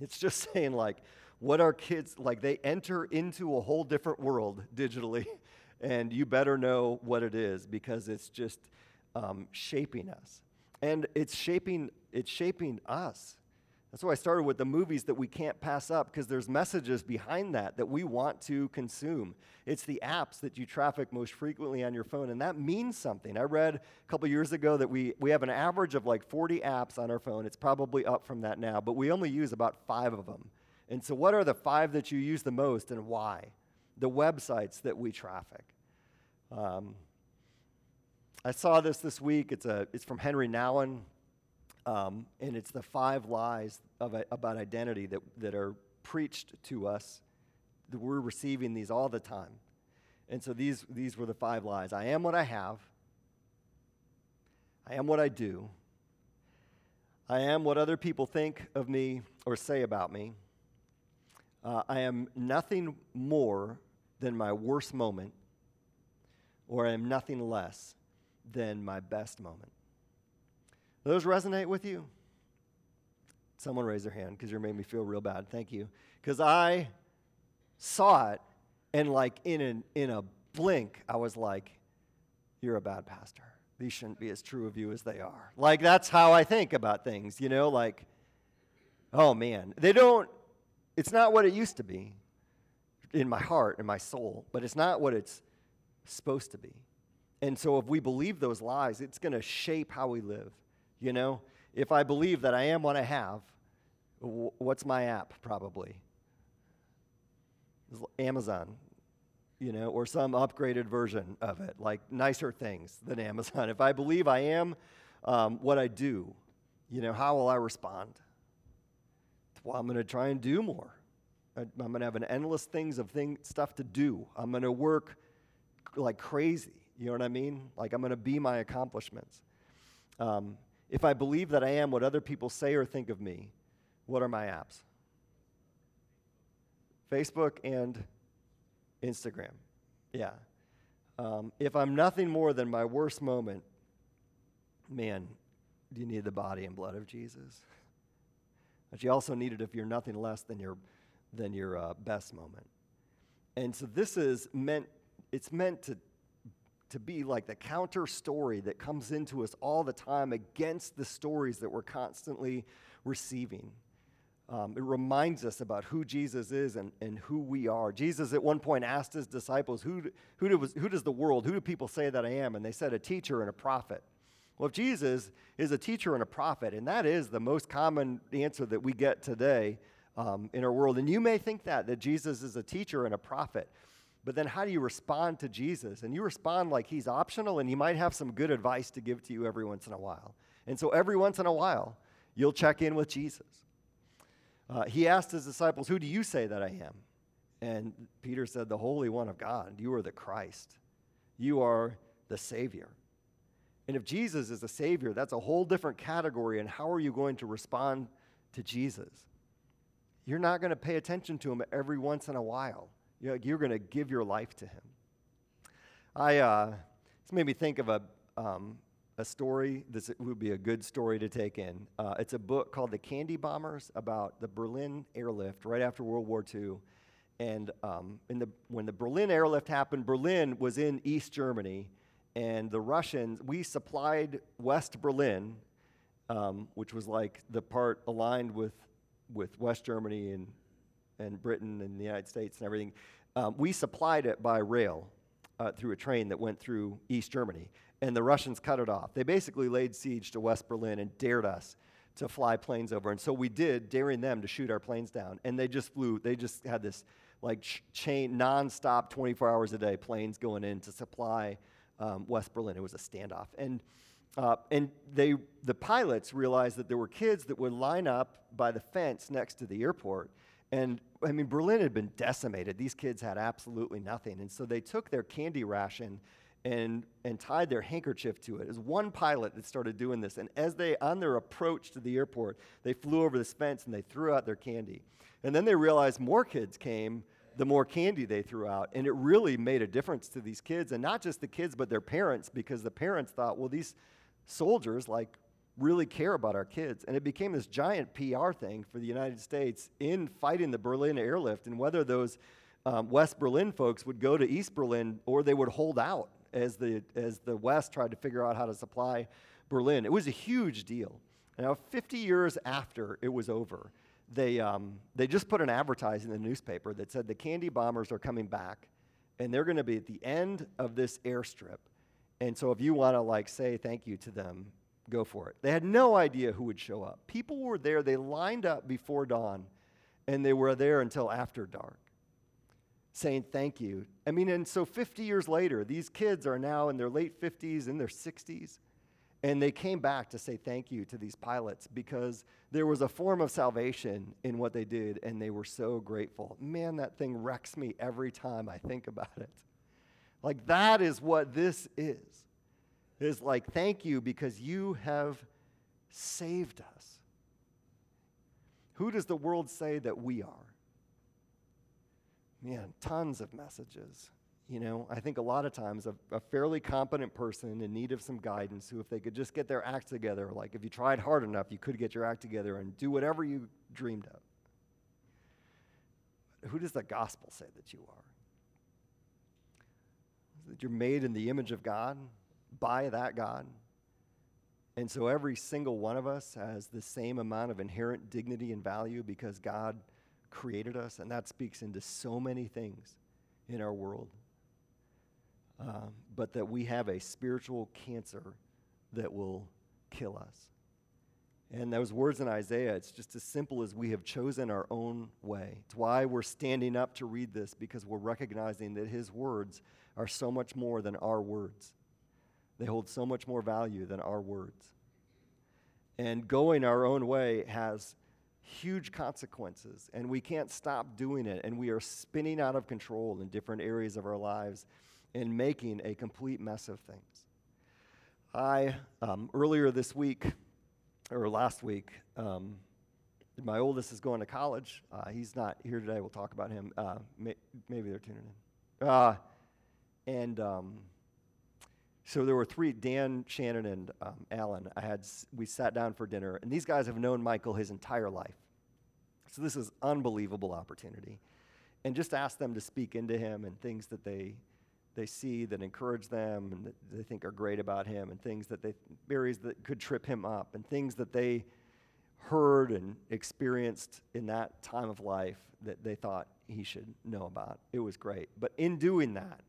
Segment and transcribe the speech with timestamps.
[0.00, 0.96] It's just saying, like,
[1.38, 5.26] what our kids, like, they enter into a whole different world digitally,
[5.82, 8.58] and you better know what it is because it's just
[9.14, 10.40] um, shaping us.
[10.82, 13.36] And it's shaping it's shaping us.
[13.92, 17.02] That's why I started with the movies that we can't pass up because there's messages
[17.02, 19.34] behind that that we want to consume.
[19.64, 23.38] It's the apps that you traffic most frequently on your phone, and that means something.
[23.38, 26.60] I read a couple years ago that we, we have an average of like 40
[26.60, 27.46] apps on our phone.
[27.46, 30.50] It's probably up from that now, but we only use about five of them.
[30.88, 33.46] And so, what are the five that you use the most and why?
[33.98, 35.64] The websites that we traffic.
[36.52, 36.94] Um,
[38.46, 39.50] I saw this this week.
[39.50, 41.00] It's, a, it's from Henri Nouwen.
[41.84, 47.22] Um, and it's the five lies of, about identity that, that are preached to us.
[47.92, 49.50] We're receiving these all the time.
[50.28, 52.78] And so these, these were the five lies I am what I have,
[54.88, 55.68] I am what I do,
[57.28, 60.34] I am what other people think of me or say about me.
[61.64, 63.80] Uh, I am nothing more
[64.20, 65.32] than my worst moment,
[66.68, 67.96] or I am nothing less
[68.52, 69.72] than my best moment
[71.06, 72.04] those resonate with you?
[73.58, 75.48] Someone raise their hand because you're making me feel real bad.
[75.48, 75.88] Thank you.
[76.20, 76.88] Because I
[77.78, 78.40] saw it,
[78.92, 81.70] and like in, an, in a blink, I was like,
[82.60, 83.44] You're a bad pastor.
[83.78, 85.52] These shouldn't be as true of you as they are.
[85.56, 87.68] Like, that's how I think about things, you know?
[87.68, 88.04] Like,
[89.12, 90.28] oh man, they don't,
[90.96, 92.14] it's not what it used to be
[93.12, 95.42] in my heart and my soul, but it's not what it's
[96.06, 96.72] supposed to be.
[97.42, 100.52] And so if we believe those lies, it's going to shape how we live,
[101.00, 101.40] you know?
[101.74, 103.40] If I believe that I am what I have,
[104.20, 105.96] what's my app probably?
[108.18, 108.76] Amazon,
[109.60, 113.70] you know, or some upgraded version of it, like nicer things than Amazon.
[113.70, 114.74] If I believe I am
[115.24, 116.34] um, what I do,
[116.90, 118.14] you know, how will I respond?
[119.62, 120.96] Well, I'm going to try and do more.
[121.56, 124.26] I'm going to have an endless things of thing, stuff to do.
[124.36, 125.16] I'm going to work
[125.96, 126.85] like crazy.
[126.98, 127.70] You know what I mean?
[127.76, 129.40] Like I'm going to be my accomplishments.
[130.18, 130.56] Um,
[130.88, 133.50] if I believe that I am what other people say or think of me,
[134.06, 134.82] what are my apps?
[137.10, 138.02] Facebook and
[139.02, 139.52] Instagram.
[140.12, 140.30] Yeah.
[141.18, 143.62] Um, if I'm nothing more than my worst moment,
[144.88, 145.28] man,
[145.92, 147.62] do you need the body and blood of Jesus?
[148.90, 150.76] But you also need it if you're nothing less than your,
[151.32, 152.66] than your uh, best moment.
[153.56, 154.86] And so this is meant,
[155.32, 155.96] it's meant to,
[156.90, 161.04] to be like the counter story that comes into us all the time against the
[161.04, 162.64] stories that we're constantly
[163.04, 163.72] receiving.
[164.48, 167.90] Um, it reminds us about who Jesus is and, and who we are.
[167.90, 170.02] Jesus at one point asked his disciples, who,
[170.36, 172.54] who, do, who does the world, who do people say that I am?
[172.54, 174.04] And they said, a teacher and a prophet.
[174.56, 178.20] Well, if Jesus is a teacher and a prophet, and that is the most common
[178.32, 179.78] answer that we get today
[180.16, 183.14] um, in our world, and you may think that, that Jesus is a teacher and
[183.14, 183.68] a prophet,
[184.26, 186.02] but then how do you respond to Jesus?
[186.02, 189.22] And you respond like he's optional, and he might have some good advice to give
[189.22, 190.34] to you every once in a while.
[190.66, 191.96] And so every once in a while,
[192.34, 193.46] you'll check in with Jesus.
[194.68, 196.94] Uh, he asked his disciples, Who do you say that I am?
[197.62, 199.74] And Peter said, The Holy One of God.
[199.78, 200.76] You are the Christ.
[201.38, 202.88] You are the Savior.
[203.86, 206.58] And if Jesus is the Savior, that's a whole different category.
[206.58, 208.08] And how are you going to respond
[208.54, 209.08] to Jesus?
[210.24, 212.88] You're not going to pay attention to him every once in a while.
[213.20, 214.82] You're going to give your life to him.
[216.14, 216.66] I, uh,
[217.22, 218.02] this made me think of a,
[218.36, 218.78] um,
[219.16, 219.84] a story.
[219.90, 221.86] This would be a good story to take in.
[221.98, 226.26] Uh, it's a book called The Candy Bombers about the Berlin airlift right after World
[226.26, 226.74] War II.
[227.38, 231.88] And um, the, when the Berlin airlift happened, Berlin was in East Germany,
[232.34, 235.56] and the Russians, we supplied West Berlin,
[236.28, 238.72] um, which was like the part aligned with,
[239.32, 240.46] with West Germany and,
[241.18, 242.92] and Britain and the United States and everything.
[243.34, 245.08] Um, we supplied it by rail
[245.58, 247.70] uh, through a train that went through East Germany
[248.02, 249.14] and the Russians cut it off.
[249.14, 251.76] They basically laid siege to West Berlin and dared us
[252.16, 253.10] to fly planes over.
[253.10, 255.40] And so we did, daring them to shoot our planes down.
[255.44, 257.04] And they just flew, they just had this
[257.42, 261.58] like ch- chain, nonstop, 24 hours a day planes going in to supply
[261.98, 262.76] um, West Berlin.
[262.76, 263.48] It was a standoff.
[263.58, 263.80] And
[264.36, 268.70] uh, and they, the pilots realized that there were kids that would line up by
[268.70, 270.30] the fence next to the airport.
[270.72, 272.76] And I mean, Berlin had been decimated.
[272.76, 274.40] These kids had absolutely nothing.
[274.40, 276.20] And so they took their candy ration
[276.64, 278.62] and, and tied their handkerchief to it.
[278.62, 280.36] It was one pilot that started doing this.
[280.36, 283.94] And as they, on their approach to the airport, they flew over this fence and
[283.94, 285.02] they threw out their candy.
[285.44, 287.22] And then they realized more kids came,
[287.56, 288.90] the more candy they threw out.
[288.94, 291.88] And it really made a difference to these kids, and not just the kids, but
[291.88, 293.94] their parents, because the parents thought, well, these
[294.46, 295.38] soldiers, like,
[295.78, 297.04] really care about our kids.
[297.04, 301.18] And it became this giant PR thing for the United States in fighting the Berlin
[301.18, 302.38] airlift and whether those
[302.86, 306.76] um, West Berlin folks would go to East Berlin or they would hold out as
[306.76, 309.26] the, as the West tried to figure out how to supply
[309.68, 310.04] Berlin.
[310.04, 311.20] It was a huge deal.
[311.58, 313.90] Now, 50 years after it was over,
[314.32, 318.12] they, um, they just put an advertising in the newspaper that said the candy bombers
[318.12, 318.88] are coming back
[319.38, 321.78] and they're going to be at the end of this airstrip.
[322.40, 324.66] And so if you want to like say thank you to them,
[325.10, 325.56] go for it.
[325.62, 327.20] They had no idea who would show up.
[327.26, 329.66] People were there, they lined up before dawn,
[330.26, 331.98] and they were there until after dark
[333.16, 334.04] saying thank you.
[334.26, 337.88] I mean, and so 50 years later, these kids are now in their late 50s,
[337.88, 338.78] in their 60s,
[339.42, 343.08] and they came back to say thank you to these pilots because there was a
[343.08, 346.58] form of salvation in what they did, and they were so grateful.
[346.60, 349.50] Man, that thing wrecks me every time I think about it.
[350.42, 352.45] Like, that is what this is.
[353.18, 355.38] Is like, thank you because you have
[356.10, 357.18] saved us.
[358.94, 360.66] Who does the world say that we are?
[362.66, 364.30] man, tons of messages.
[364.68, 368.10] You know, I think a lot of times a, a, fairly competent person in need
[368.10, 370.90] of some guidance who, if they could just get their act together, like if you
[370.90, 374.40] tried hard enough, you could get your act together and do whatever you dreamed of.
[376.70, 378.24] Who does the gospel say that you are?
[380.68, 382.18] That you're made in the image of God,
[382.78, 383.66] by that God.
[384.96, 388.82] And so every single one of us has the same amount of inherent dignity and
[388.82, 389.96] value because God
[390.50, 393.16] created us, and that speaks into so many things
[393.68, 394.28] in our world.
[395.78, 398.54] Um, but that we have a spiritual cancer
[399.12, 399.68] that will
[400.10, 400.70] kill us.
[401.72, 405.28] And those words in Isaiah, it's just as simple as we have chosen our own
[405.42, 405.78] way.
[405.84, 409.82] It's why we're standing up to read this because we're recognizing that his words
[410.16, 411.92] are so much more than our words.
[412.78, 414.94] They hold so much more value than our words.
[416.18, 418.14] And going our own way has
[418.62, 421.60] huge consequences, and we can't stop doing it.
[421.64, 424.86] And we are spinning out of control in different areas of our lives
[425.34, 427.46] and making a complete mess of things.
[428.54, 430.44] I, um, earlier this week,
[431.30, 432.76] or last week, um,
[433.62, 435.02] my oldest is going to college.
[435.12, 436.20] Uh, he's not here today.
[436.20, 436.92] We'll talk about him.
[436.96, 437.54] Uh, may,
[437.88, 438.42] maybe they're tuning
[439.00, 439.08] in.
[439.08, 439.36] Uh,
[440.26, 440.98] and um,
[442.28, 444.88] so there were three Dan, Shannon, and um, Alan.
[444.96, 448.28] I had we sat down for dinner, and these guys have known Michael his entire
[448.28, 448.56] life.
[449.52, 451.38] So this is unbelievable opportunity,
[452.04, 454.56] and just ask them to speak into him and things that they
[455.14, 458.66] they see that encourage them and that they think are great about him, and things
[458.66, 458.94] that they
[459.30, 461.64] areas that could trip him up, and things that they
[462.38, 467.78] heard and experienced in that time of life that they thought he should know about.
[467.92, 469.60] It was great, but in doing that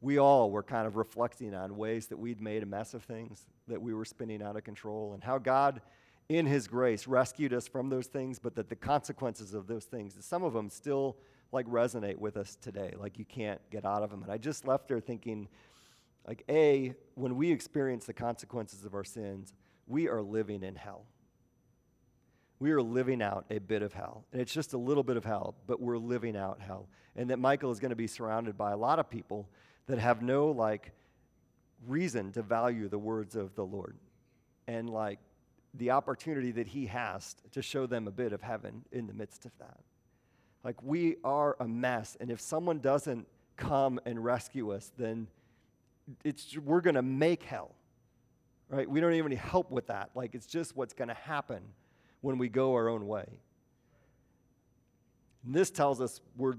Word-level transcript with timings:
we 0.00 0.18
all 0.18 0.50
were 0.50 0.62
kind 0.62 0.86
of 0.86 0.96
reflecting 0.96 1.54
on 1.54 1.76
ways 1.76 2.06
that 2.06 2.18
we'd 2.18 2.40
made 2.40 2.62
a 2.62 2.66
mess 2.66 2.94
of 2.94 3.02
things, 3.02 3.46
that 3.66 3.80
we 3.80 3.94
were 3.94 4.04
spinning 4.04 4.42
out 4.42 4.56
of 4.56 4.64
control, 4.64 5.12
and 5.14 5.24
how 5.24 5.38
God, 5.38 5.80
in 6.28 6.46
His 6.46 6.68
grace, 6.68 7.06
rescued 7.06 7.52
us 7.52 7.66
from 7.66 7.88
those 7.88 8.06
things, 8.06 8.38
but 8.38 8.54
that 8.56 8.68
the 8.68 8.76
consequences 8.76 9.54
of 9.54 9.66
those 9.66 9.84
things, 9.84 10.16
some 10.20 10.42
of 10.42 10.52
them 10.52 10.68
still 10.68 11.16
like 11.52 11.66
resonate 11.66 12.18
with 12.18 12.36
us 12.36 12.56
today. 12.60 12.92
Like 12.98 13.18
you 13.18 13.24
can't 13.24 13.60
get 13.70 13.84
out 13.84 14.02
of 14.02 14.10
them. 14.10 14.22
And 14.22 14.30
I 14.30 14.36
just 14.38 14.66
left 14.66 14.88
there 14.88 15.00
thinking, 15.00 15.48
like, 16.26 16.44
A, 16.48 16.94
when 17.14 17.36
we 17.36 17.50
experience 17.50 18.04
the 18.04 18.12
consequences 18.12 18.84
of 18.84 18.94
our 18.94 19.04
sins, 19.04 19.54
we 19.86 20.08
are 20.08 20.20
living 20.20 20.62
in 20.62 20.74
hell. 20.74 21.04
We 22.58 22.72
are 22.72 22.82
living 22.82 23.22
out 23.22 23.44
a 23.50 23.58
bit 23.58 23.82
of 23.82 23.92
hell. 23.92 24.24
And 24.32 24.40
it's 24.40 24.52
just 24.52 24.72
a 24.72 24.78
little 24.78 25.02
bit 25.02 25.16
of 25.16 25.24
hell, 25.24 25.54
but 25.66 25.80
we're 25.80 25.98
living 25.98 26.36
out 26.36 26.60
hell. 26.60 26.88
And 27.14 27.30
that 27.30 27.38
Michael 27.38 27.70
is 27.70 27.78
going 27.78 27.90
to 27.90 27.96
be 27.96 28.06
surrounded 28.06 28.58
by 28.58 28.72
a 28.72 28.76
lot 28.76 28.98
of 28.98 29.08
people 29.08 29.48
that 29.86 29.98
have 29.98 30.22
no 30.22 30.48
like 30.48 30.92
reason 31.86 32.32
to 32.32 32.42
value 32.42 32.88
the 32.88 32.98
words 32.98 33.36
of 33.36 33.54
the 33.54 33.64
Lord 33.64 33.96
and 34.66 34.90
like 34.90 35.18
the 35.74 35.90
opportunity 35.90 36.52
that 36.52 36.66
he 36.66 36.86
has 36.86 37.36
to 37.52 37.62
show 37.62 37.86
them 37.86 38.08
a 38.08 38.10
bit 38.10 38.32
of 38.32 38.42
heaven 38.42 38.84
in 38.92 39.06
the 39.06 39.12
midst 39.12 39.44
of 39.44 39.52
that. 39.58 39.78
Like 40.64 40.82
we 40.82 41.16
are 41.22 41.56
a 41.60 41.68
mess 41.68 42.16
and 42.20 42.30
if 42.30 42.40
someone 42.40 42.80
doesn't 42.80 43.26
come 43.56 44.00
and 44.04 44.22
rescue 44.22 44.72
us 44.72 44.90
then 44.98 45.28
it's 46.24 46.56
we're 46.58 46.80
going 46.80 46.94
to 46.94 47.02
make 47.02 47.42
hell. 47.42 47.74
Right? 48.68 48.88
We 48.88 49.00
don't 49.00 49.14
even 49.14 49.30
need 49.30 49.38
help 49.38 49.70
with 49.70 49.86
that. 49.86 50.10
Like 50.14 50.34
it's 50.34 50.46
just 50.46 50.76
what's 50.76 50.92
going 50.92 51.08
to 51.08 51.14
happen 51.14 51.62
when 52.20 52.38
we 52.38 52.48
go 52.48 52.74
our 52.74 52.88
own 52.88 53.06
way. 53.06 53.26
And 55.44 55.54
this 55.54 55.70
tells 55.70 56.00
us 56.00 56.20
we're 56.36 56.56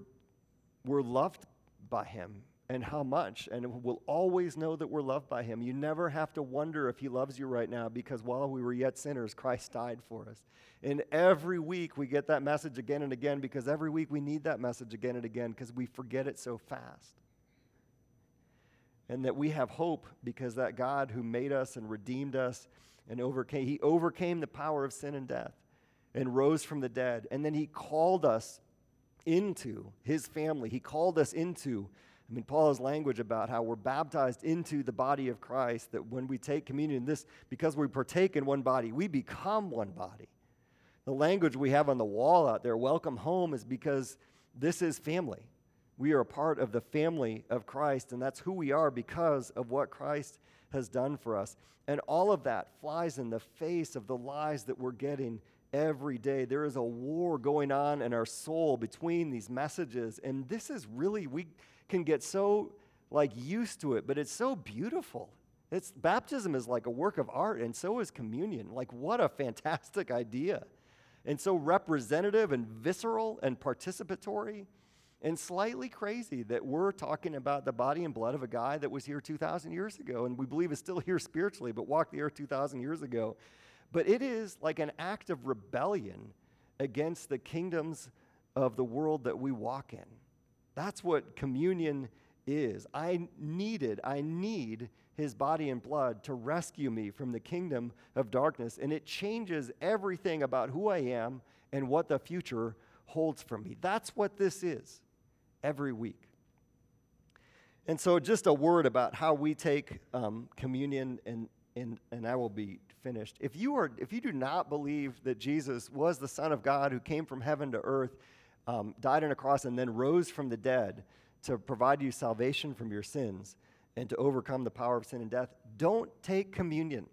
we're 0.86 1.02
loved 1.02 1.46
by 1.90 2.06
him 2.06 2.44
and 2.70 2.84
how 2.84 3.02
much. 3.04 3.48
And 3.52 3.84
we'll 3.84 4.02
always 4.08 4.58
know 4.58 4.76
that 4.76 4.88
we're 4.88 5.02
loved 5.02 5.30
by 5.30 5.44
Him. 5.44 5.62
You 5.62 5.74
never 5.74 6.10
have 6.10 6.34
to 6.34 6.42
wonder 6.42 6.90
if 6.90 7.00
He 7.00 7.08
loves 7.08 7.40
you 7.40 7.48
right 7.48 7.70
now 7.70 7.88
because 7.88 8.22
while 8.22 8.50
we 8.50 8.62
were 8.62 8.74
yet 8.74 8.98
sinners, 8.98 9.34
Christ 9.34 9.72
died 9.72 10.00
for 10.10 10.28
us. 10.30 10.44
And 10.84 11.04
every 11.12 11.60
week 11.60 11.98
we 11.98 12.08
get 12.08 12.28
that 12.28 12.44
message 12.44 12.78
again 12.78 13.02
and 13.02 13.14
again 13.14 13.40
because 13.40 13.68
every 13.68 13.90
week 13.90 14.12
we 14.12 14.20
need 14.20 14.44
that 14.44 14.60
message 14.60 14.94
again 14.94 15.16
and 15.16 15.26
again 15.26 15.52
because 15.52 15.72
we 15.72 15.86
forget 15.86 16.28
it 16.28 16.38
so 16.38 16.58
fast. 16.58 17.22
And 19.10 19.24
that 19.24 19.38
we 19.38 19.52
have 19.52 19.70
hope 19.70 20.06
because 20.24 20.56
that 20.56 20.76
God 20.76 21.12
who 21.12 21.24
made 21.24 21.54
us 21.54 21.78
and 21.78 21.90
redeemed 21.90 22.36
us 22.36 22.68
and 23.10 23.22
overcame, 23.22 23.66
He 23.66 23.80
overcame 23.80 24.42
the 24.42 24.48
power 24.48 24.84
of 24.84 24.92
sin 24.92 25.16
and 25.16 25.28
death 25.28 25.54
and 26.14 26.36
rose 26.36 26.64
from 26.64 26.82
the 26.82 26.90
dead. 26.90 27.28
And 27.32 27.46
then 27.46 27.54
He 27.54 27.68
called 27.68 28.26
us 28.26 28.60
into 29.26 29.94
His 30.04 30.28
family, 30.28 30.68
He 30.68 30.82
called 30.82 31.18
us 31.18 31.32
into 31.32 31.88
I 32.30 32.34
mean, 32.34 32.44
Paul's 32.44 32.80
language 32.80 33.20
about 33.20 33.50
how 33.50 33.62
we're 33.62 33.78
baptized 33.78 34.44
into 34.44 34.84
the 34.84 34.92
body 34.92 35.30
of 35.30 35.40
Christ, 35.40 35.94
that 35.94 36.08
when 36.08 36.28
we 36.28 36.38
take 36.38 36.66
communion, 36.66 37.06
this, 37.06 37.26
because 37.50 37.78
we 37.78 37.88
partake 37.88 38.36
in 38.36 38.46
one 38.46 38.62
body, 38.62 38.92
we 38.92 39.08
become 39.08 39.70
one 39.70 39.92
body. 39.92 40.28
The 41.06 41.14
language 41.14 41.56
we 41.56 41.70
have 41.70 41.88
on 41.88 41.98
the 41.98 42.04
wall 42.04 42.48
out 42.48 42.64
there, 42.64 42.76
welcome 42.76 43.16
home, 43.16 43.54
is 43.54 43.64
because 43.64 44.18
this 44.54 44.82
is 44.82 45.00
family. 45.00 45.40
We 45.98 46.12
are 46.12 46.20
a 46.20 46.26
part 46.26 46.60
of 46.60 46.74
the 46.74 46.82
family 46.82 47.46
of 47.50 47.66
Christ, 47.66 48.12
and 48.12 48.22
that's 48.22 48.42
who 48.42 48.52
we 48.52 48.74
are 48.74 48.92
because 48.92 49.52
of 49.52 49.72
what 49.72 49.90
Christ 49.90 50.38
has 50.74 50.90
done 50.90 51.16
for 51.16 51.38
us. 51.38 51.56
And 51.88 52.02
all 52.08 52.34
of 52.34 52.44
that 52.44 52.68
flies 52.82 53.20
in 53.20 53.30
the 53.30 53.40
face 53.40 53.96
of 53.96 54.06
the 54.06 54.18
lies 54.18 54.66
that 54.66 54.78
we're 54.78 54.92
getting 54.92 55.40
every 55.74 56.18
day. 56.18 56.46
There 56.46 56.66
is 56.66 56.76
a 56.76 56.82
war 56.82 57.38
going 57.38 57.72
on 57.72 58.02
in 58.02 58.14
our 58.14 58.26
soul 58.26 58.78
between 58.78 59.30
these 59.30 59.50
messages, 59.50 60.20
and 60.24 60.48
this 60.50 60.70
is 60.70 60.88
really, 60.88 61.28
we 61.28 61.48
can 61.90 62.04
get 62.04 62.24
so 62.24 62.74
like 63.10 63.32
used 63.36 63.82
to 63.82 63.96
it, 63.96 64.06
but 64.06 64.18
it's 64.18 64.32
so 64.32 64.56
beautiful. 64.56 65.30
It's 65.72 65.92
baptism 65.92 66.56
is 66.56 66.68
like 66.68 66.86
a 66.86 66.92
work 66.92 67.18
of 67.18 67.30
art, 67.32 67.62
and 67.62 67.76
so 67.76 68.00
is 68.00 68.12
communion. 68.12 68.74
Like, 68.74 68.92
what 68.94 69.20
a 69.20 69.30
fantastic 69.30 70.12
idea. 70.12 70.64
And 71.26 71.40
so 71.40 71.56
representative 71.56 72.54
and 72.54 72.66
visceral 72.68 73.40
and 73.44 73.60
participatory 73.60 74.66
and 75.22 75.38
slightly 75.38 75.90
crazy 75.90 76.44
that 76.44 76.66
we're 76.66 76.92
talking 76.92 77.36
about 77.36 77.66
the 77.66 77.74
body 77.74 78.06
and 78.06 78.14
blood 78.14 78.36
of 78.36 78.44
a 78.44 78.48
guy 78.48 78.78
that 78.78 78.90
was 78.90 79.04
here 79.04 79.20
2,000 79.20 79.72
years 79.72 79.98
ago 80.00 80.26
and 80.26 80.38
we 80.38 80.46
believe 80.46 80.72
is 80.72 80.80
still 80.80 81.00
here 81.00 81.20
spiritually, 81.20 81.72
but 81.72 81.88
walked 81.88 82.12
the 82.12 82.22
earth 82.22 82.36
2,000 82.36 82.80
years 82.80 83.02
ago. 83.02 83.36
But 83.98 84.08
it 84.08 84.22
is 84.22 84.60
like 84.62 84.78
an 84.78 84.92
act 85.00 85.32
of 85.32 85.48
rebellion 85.48 86.32
against 86.80 87.30
the 87.30 87.40
kingdoms 87.40 88.12
of 88.56 88.76
the 88.76 88.84
world 88.84 89.24
that 89.24 89.40
we 89.40 89.52
walk 89.52 89.92
in. 89.92 90.06
That's 90.76 91.04
what 91.04 91.36
communion 91.36 92.10
is. 92.46 92.86
I 92.94 93.28
needed, 93.40 94.00
I 94.04 94.22
need 94.22 94.90
his 95.16 95.34
body 95.34 95.72
and 95.72 95.82
blood 95.82 96.24
to 96.26 96.36
rescue 96.36 96.92
me 96.92 97.10
from 97.10 97.32
the 97.32 97.40
kingdom 97.40 97.92
of 98.16 98.30
darkness. 98.30 98.78
And 98.80 98.94
it 98.94 99.04
changes 99.08 99.72
everything 99.82 100.44
about 100.44 100.70
who 100.70 100.90
I 100.90 101.00
am 101.00 101.42
and 101.74 101.90
what 101.90 102.08
the 102.08 102.20
future 102.20 102.76
holds 103.08 103.42
for 103.42 103.58
me. 103.58 103.78
That's 103.82 104.16
what 104.16 104.38
this 104.38 104.62
is 104.62 105.02
every 105.64 105.92
week. 105.92 106.22
And 107.88 108.00
so, 108.00 108.20
just 108.20 108.46
a 108.46 108.54
word 108.54 108.86
about 108.86 109.16
how 109.16 109.34
we 109.34 109.56
take 109.56 110.02
um, 110.14 110.50
communion, 110.56 111.20
and, 111.26 111.50
and, 111.82 112.00
and 112.12 112.28
I 112.28 112.36
will 112.36 112.50
be 112.50 112.80
finished. 113.04 113.38
If 113.40 113.56
you, 113.56 113.76
are, 113.76 113.92
if 113.98 114.12
you 114.12 114.22
do 114.22 114.32
not 114.32 114.70
believe 114.70 115.14
that 115.24 115.40
Jesus 115.40 115.90
was 115.90 116.18
the 116.18 116.28
Son 116.28 116.52
of 116.52 116.64
God 116.64 116.92
who 116.92 117.00
came 117.00 117.26
from 117.26 117.42
heaven 117.42 117.72
to 117.72 117.80
earth, 117.84 118.16
um, 118.68 118.96
died 119.00 119.24
on 119.24 119.32
a 119.32 119.36
cross, 119.36 119.66
and 119.66 119.78
then 119.78 119.94
rose 119.94 120.30
from 120.30 120.50
the 120.50 120.58
dead 120.58 121.04
to 121.44 121.58
provide 121.58 122.02
you 122.02 122.12
salvation 122.12 122.74
from 122.74 122.92
your 122.92 123.04
sins 123.04 123.56
and 123.96 124.10
to 124.10 124.16
overcome 124.18 124.64
the 124.64 124.72
power 124.72 124.98
of 124.98 125.06
sin 125.06 125.22
and 125.22 125.32
death, 125.32 125.50
don't 125.78 126.10
take 126.22 126.52
communion. 126.52 127.08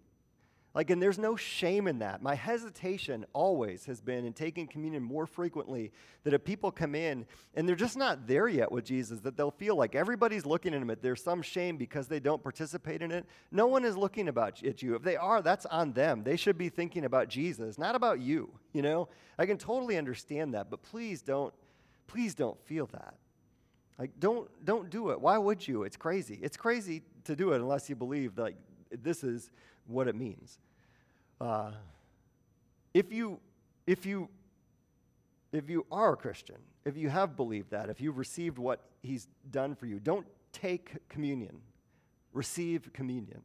Like, 0.74 0.90
and 0.90 1.00
there's 1.00 1.18
no 1.18 1.36
shame 1.36 1.86
in 1.86 2.00
that. 2.00 2.20
My 2.20 2.34
hesitation 2.34 3.24
always 3.32 3.86
has 3.86 4.00
been 4.00 4.24
in 4.24 4.32
taking 4.32 4.66
communion 4.66 5.04
more 5.04 5.24
frequently 5.24 5.92
that 6.24 6.34
if 6.34 6.42
people 6.42 6.72
come 6.72 6.96
in 6.96 7.26
and 7.54 7.68
they're 7.68 7.76
just 7.76 7.96
not 7.96 8.26
there 8.26 8.48
yet 8.48 8.72
with 8.72 8.84
Jesus, 8.84 9.20
that 9.20 9.36
they'll 9.36 9.52
feel 9.52 9.76
like 9.76 9.94
everybody's 9.94 10.44
looking 10.44 10.74
at 10.74 10.84
them, 10.84 10.96
there's 11.00 11.22
some 11.22 11.42
shame 11.42 11.76
because 11.76 12.08
they 12.08 12.18
don't 12.18 12.42
participate 12.42 13.02
in 13.02 13.12
it. 13.12 13.24
No 13.52 13.68
one 13.68 13.84
is 13.84 13.96
looking 13.96 14.26
about 14.26 14.64
at 14.64 14.82
you. 14.82 14.96
If 14.96 15.02
they 15.02 15.14
are, 15.14 15.42
that's 15.42 15.64
on 15.66 15.92
them. 15.92 16.24
They 16.24 16.36
should 16.36 16.58
be 16.58 16.70
thinking 16.70 17.04
about 17.04 17.28
Jesus, 17.28 17.78
not 17.78 17.94
about 17.94 18.18
you. 18.18 18.50
You 18.72 18.82
know, 18.82 19.08
I 19.38 19.46
can 19.46 19.58
totally 19.58 19.96
understand 19.96 20.54
that, 20.54 20.70
but 20.70 20.82
please 20.82 21.22
don't, 21.22 21.54
please 22.08 22.34
don't 22.34 22.60
feel 22.66 22.86
that. 22.86 23.14
Like, 23.96 24.10
don't 24.18 24.48
don't 24.64 24.90
do 24.90 25.10
it. 25.10 25.20
Why 25.20 25.38
would 25.38 25.66
you? 25.66 25.84
It's 25.84 25.96
crazy. 25.96 26.40
It's 26.42 26.56
crazy 26.56 27.02
to 27.26 27.36
do 27.36 27.52
it 27.52 27.60
unless 27.60 27.88
you 27.88 27.94
believe 27.94 28.36
like 28.36 28.56
this 28.90 29.22
is 29.22 29.50
what 29.86 30.08
it 30.08 30.14
means. 30.14 30.58
Uh, 31.40 31.72
if 32.92 33.12
you 33.12 33.40
if 33.86 34.06
you 34.06 34.28
if 35.52 35.70
you 35.70 35.86
are 35.90 36.14
a 36.14 36.16
Christian, 36.16 36.56
if 36.84 36.96
you 36.96 37.08
have 37.08 37.36
believed 37.36 37.70
that, 37.70 37.88
if 37.88 38.00
you've 38.00 38.18
received 38.18 38.58
what 38.58 38.80
He's 39.02 39.28
done 39.50 39.74
for 39.74 39.86
you, 39.86 40.00
don't 40.00 40.26
take 40.52 41.08
communion. 41.08 41.60
Receive 42.32 42.92
communion. 42.92 43.42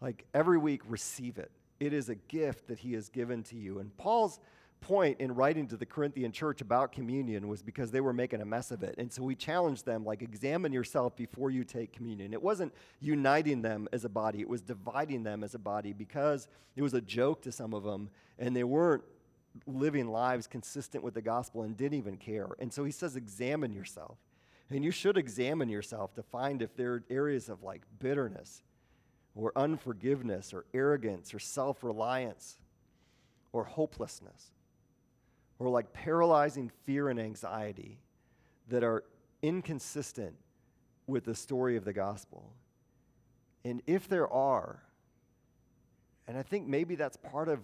Like 0.00 0.26
every 0.34 0.58
week, 0.58 0.82
receive 0.88 1.38
it. 1.38 1.50
It 1.80 1.92
is 1.92 2.08
a 2.08 2.14
gift 2.14 2.68
that 2.68 2.78
He 2.78 2.92
has 2.94 3.08
given 3.08 3.42
to 3.44 3.56
you. 3.56 3.78
And 3.78 3.96
Paul's 3.96 4.40
point 4.80 5.20
in 5.20 5.34
writing 5.34 5.66
to 5.68 5.76
the 5.76 5.86
Corinthian 5.86 6.32
church 6.32 6.60
about 6.60 6.92
communion 6.92 7.48
was 7.48 7.62
because 7.62 7.90
they 7.90 8.00
were 8.00 8.12
making 8.12 8.40
a 8.40 8.44
mess 8.44 8.70
of 8.70 8.82
it. 8.82 8.94
And 8.98 9.12
so 9.12 9.22
we 9.22 9.34
challenged 9.34 9.84
them, 9.84 10.04
like, 10.04 10.22
examine 10.22 10.72
yourself 10.72 11.16
before 11.16 11.50
you 11.50 11.64
take 11.64 11.92
communion. 11.92 12.32
It 12.32 12.42
wasn't 12.42 12.72
uniting 13.00 13.62
them 13.62 13.88
as 13.92 14.04
a 14.04 14.08
body, 14.08 14.40
it 14.40 14.48
was 14.48 14.62
dividing 14.62 15.22
them 15.22 15.42
as 15.42 15.54
a 15.54 15.58
body 15.58 15.92
because 15.92 16.48
it 16.76 16.82
was 16.82 16.94
a 16.94 17.00
joke 17.00 17.42
to 17.42 17.52
some 17.52 17.74
of 17.74 17.82
them, 17.82 18.10
and 18.38 18.54
they 18.54 18.64
weren't 18.64 19.02
living 19.66 20.08
lives 20.08 20.46
consistent 20.46 21.02
with 21.02 21.14
the 21.14 21.22
gospel 21.22 21.62
and 21.62 21.76
didn't 21.76 21.98
even 21.98 22.16
care. 22.16 22.48
And 22.58 22.72
so 22.72 22.84
he 22.84 22.92
says, 22.92 23.16
examine 23.16 23.72
yourself. 23.72 24.18
And 24.70 24.84
you 24.84 24.90
should 24.90 25.16
examine 25.16 25.68
yourself 25.68 26.14
to 26.14 26.22
find 26.22 26.60
if 26.60 26.76
there 26.76 26.94
are 26.94 27.04
areas 27.08 27.48
of 27.48 27.62
like 27.62 27.82
bitterness 27.98 28.62
or 29.34 29.52
unforgiveness 29.56 30.52
or 30.52 30.64
arrogance 30.74 31.32
or 31.32 31.38
self 31.38 31.84
reliance 31.84 32.58
or 33.52 33.64
hopelessness 33.64 34.50
or 35.58 35.68
like 35.68 35.92
paralyzing 35.92 36.70
fear 36.84 37.08
and 37.08 37.18
anxiety 37.18 37.98
that 38.68 38.84
are 38.84 39.04
inconsistent 39.42 40.34
with 41.06 41.24
the 41.24 41.34
story 41.34 41.76
of 41.76 41.84
the 41.84 41.92
gospel. 41.92 42.52
And 43.64 43.82
if 43.86 44.08
there 44.08 44.28
are, 44.28 44.82
and 46.26 46.36
I 46.36 46.42
think 46.42 46.66
maybe 46.66 46.94
that's 46.94 47.16
part 47.16 47.48
of 47.48 47.60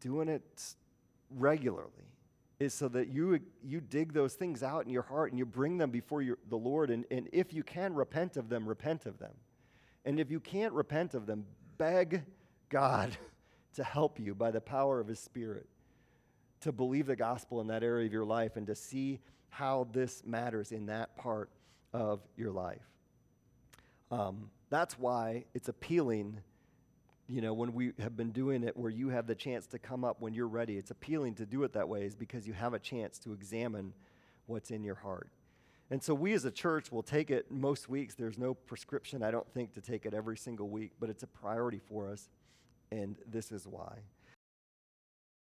doing 0.00 0.28
it 0.28 0.42
regularly, 1.30 1.90
is 2.58 2.74
so 2.74 2.88
that 2.88 3.08
you, 3.08 3.38
you 3.62 3.80
dig 3.80 4.12
those 4.12 4.34
things 4.34 4.62
out 4.62 4.84
in 4.84 4.90
your 4.90 5.02
heart 5.02 5.30
and 5.30 5.38
you 5.38 5.46
bring 5.46 5.78
them 5.78 5.90
before 5.90 6.22
your, 6.22 6.38
the 6.48 6.56
Lord. 6.56 6.90
And, 6.90 7.04
and 7.10 7.28
if 7.32 7.52
you 7.52 7.62
can 7.62 7.94
repent 7.94 8.36
of 8.36 8.48
them, 8.48 8.68
repent 8.68 9.06
of 9.06 9.18
them. 9.18 9.32
And 10.04 10.18
if 10.18 10.30
you 10.30 10.40
can't 10.40 10.72
repent 10.72 11.14
of 11.14 11.26
them, 11.26 11.44
beg 11.76 12.22
God 12.68 13.16
to 13.74 13.84
help 13.84 14.18
you 14.18 14.34
by 14.34 14.50
the 14.50 14.60
power 14.60 14.98
of 14.98 15.06
His 15.06 15.20
Spirit 15.20 15.68
to 16.60 16.72
believe 16.72 17.06
the 17.06 17.16
gospel 17.16 17.60
in 17.60 17.68
that 17.68 17.82
area 17.82 18.06
of 18.06 18.12
your 18.12 18.24
life 18.24 18.56
and 18.56 18.66
to 18.66 18.74
see 18.74 19.20
how 19.48 19.86
this 19.92 20.22
matters 20.24 20.72
in 20.72 20.86
that 20.86 21.16
part 21.16 21.50
of 21.92 22.20
your 22.36 22.50
life. 22.50 22.86
Um, 24.10 24.50
that's 24.70 24.98
why 24.98 25.44
it's 25.54 25.68
appealing, 25.68 26.40
you 27.26 27.40
know, 27.40 27.52
when 27.54 27.72
we 27.72 27.92
have 27.98 28.16
been 28.16 28.30
doing 28.32 28.62
it 28.62 28.76
where 28.76 28.90
you 28.90 29.08
have 29.08 29.26
the 29.26 29.34
chance 29.34 29.66
to 29.68 29.78
come 29.78 30.04
up 30.04 30.20
when 30.20 30.34
you're 30.34 30.48
ready. 30.48 30.76
It's 30.76 30.90
appealing 30.90 31.34
to 31.36 31.46
do 31.46 31.62
it 31.62 31.72
that 31.72 31.88
way, 31.88 32.04
is 32.04 32.14
because 32.14 32.46
you 32.46 32.52
have 32.52 32.74
a 32.74 32.78
chance 32.78 33.18
to 33.20 33.32
examine 33.32 33.92
what's 34.46 34.70
in 34.70 34.82
your 34.82 34.96
heart. 34.96 35.28
And 35.90 36.02
so 36.02 36.12
we 36.14 36.34
as 36.34 36.44
a 36.44 36.50
church 36.50 36.92
will 36.92 37.02
take 37.02 37.30
it 37.30 37.50
most 37.50 37.88
weeks. 37.88 38.14
There's 38.14 38.36
no 38.36 38.52
prescription, 38.52 39.22
I 39.22 39.30
don't 39.30 39.50
think, 39.54 39.72
to 39.74 39.80
take 39.80 40.04
it 40.04 40.12
every 40.12 40.36
single 40.36 40.68
week, 40.68 40.92
but 41.00 41.08
it's 41.08 41.22
a 41.22 41.26
priority 41.26 41.80
for 41.88 42.10
us, 42.10 42.28
and 42.90 43.16
this 43.26 43.52
is 43.52 43.66
why. 43.66 44.00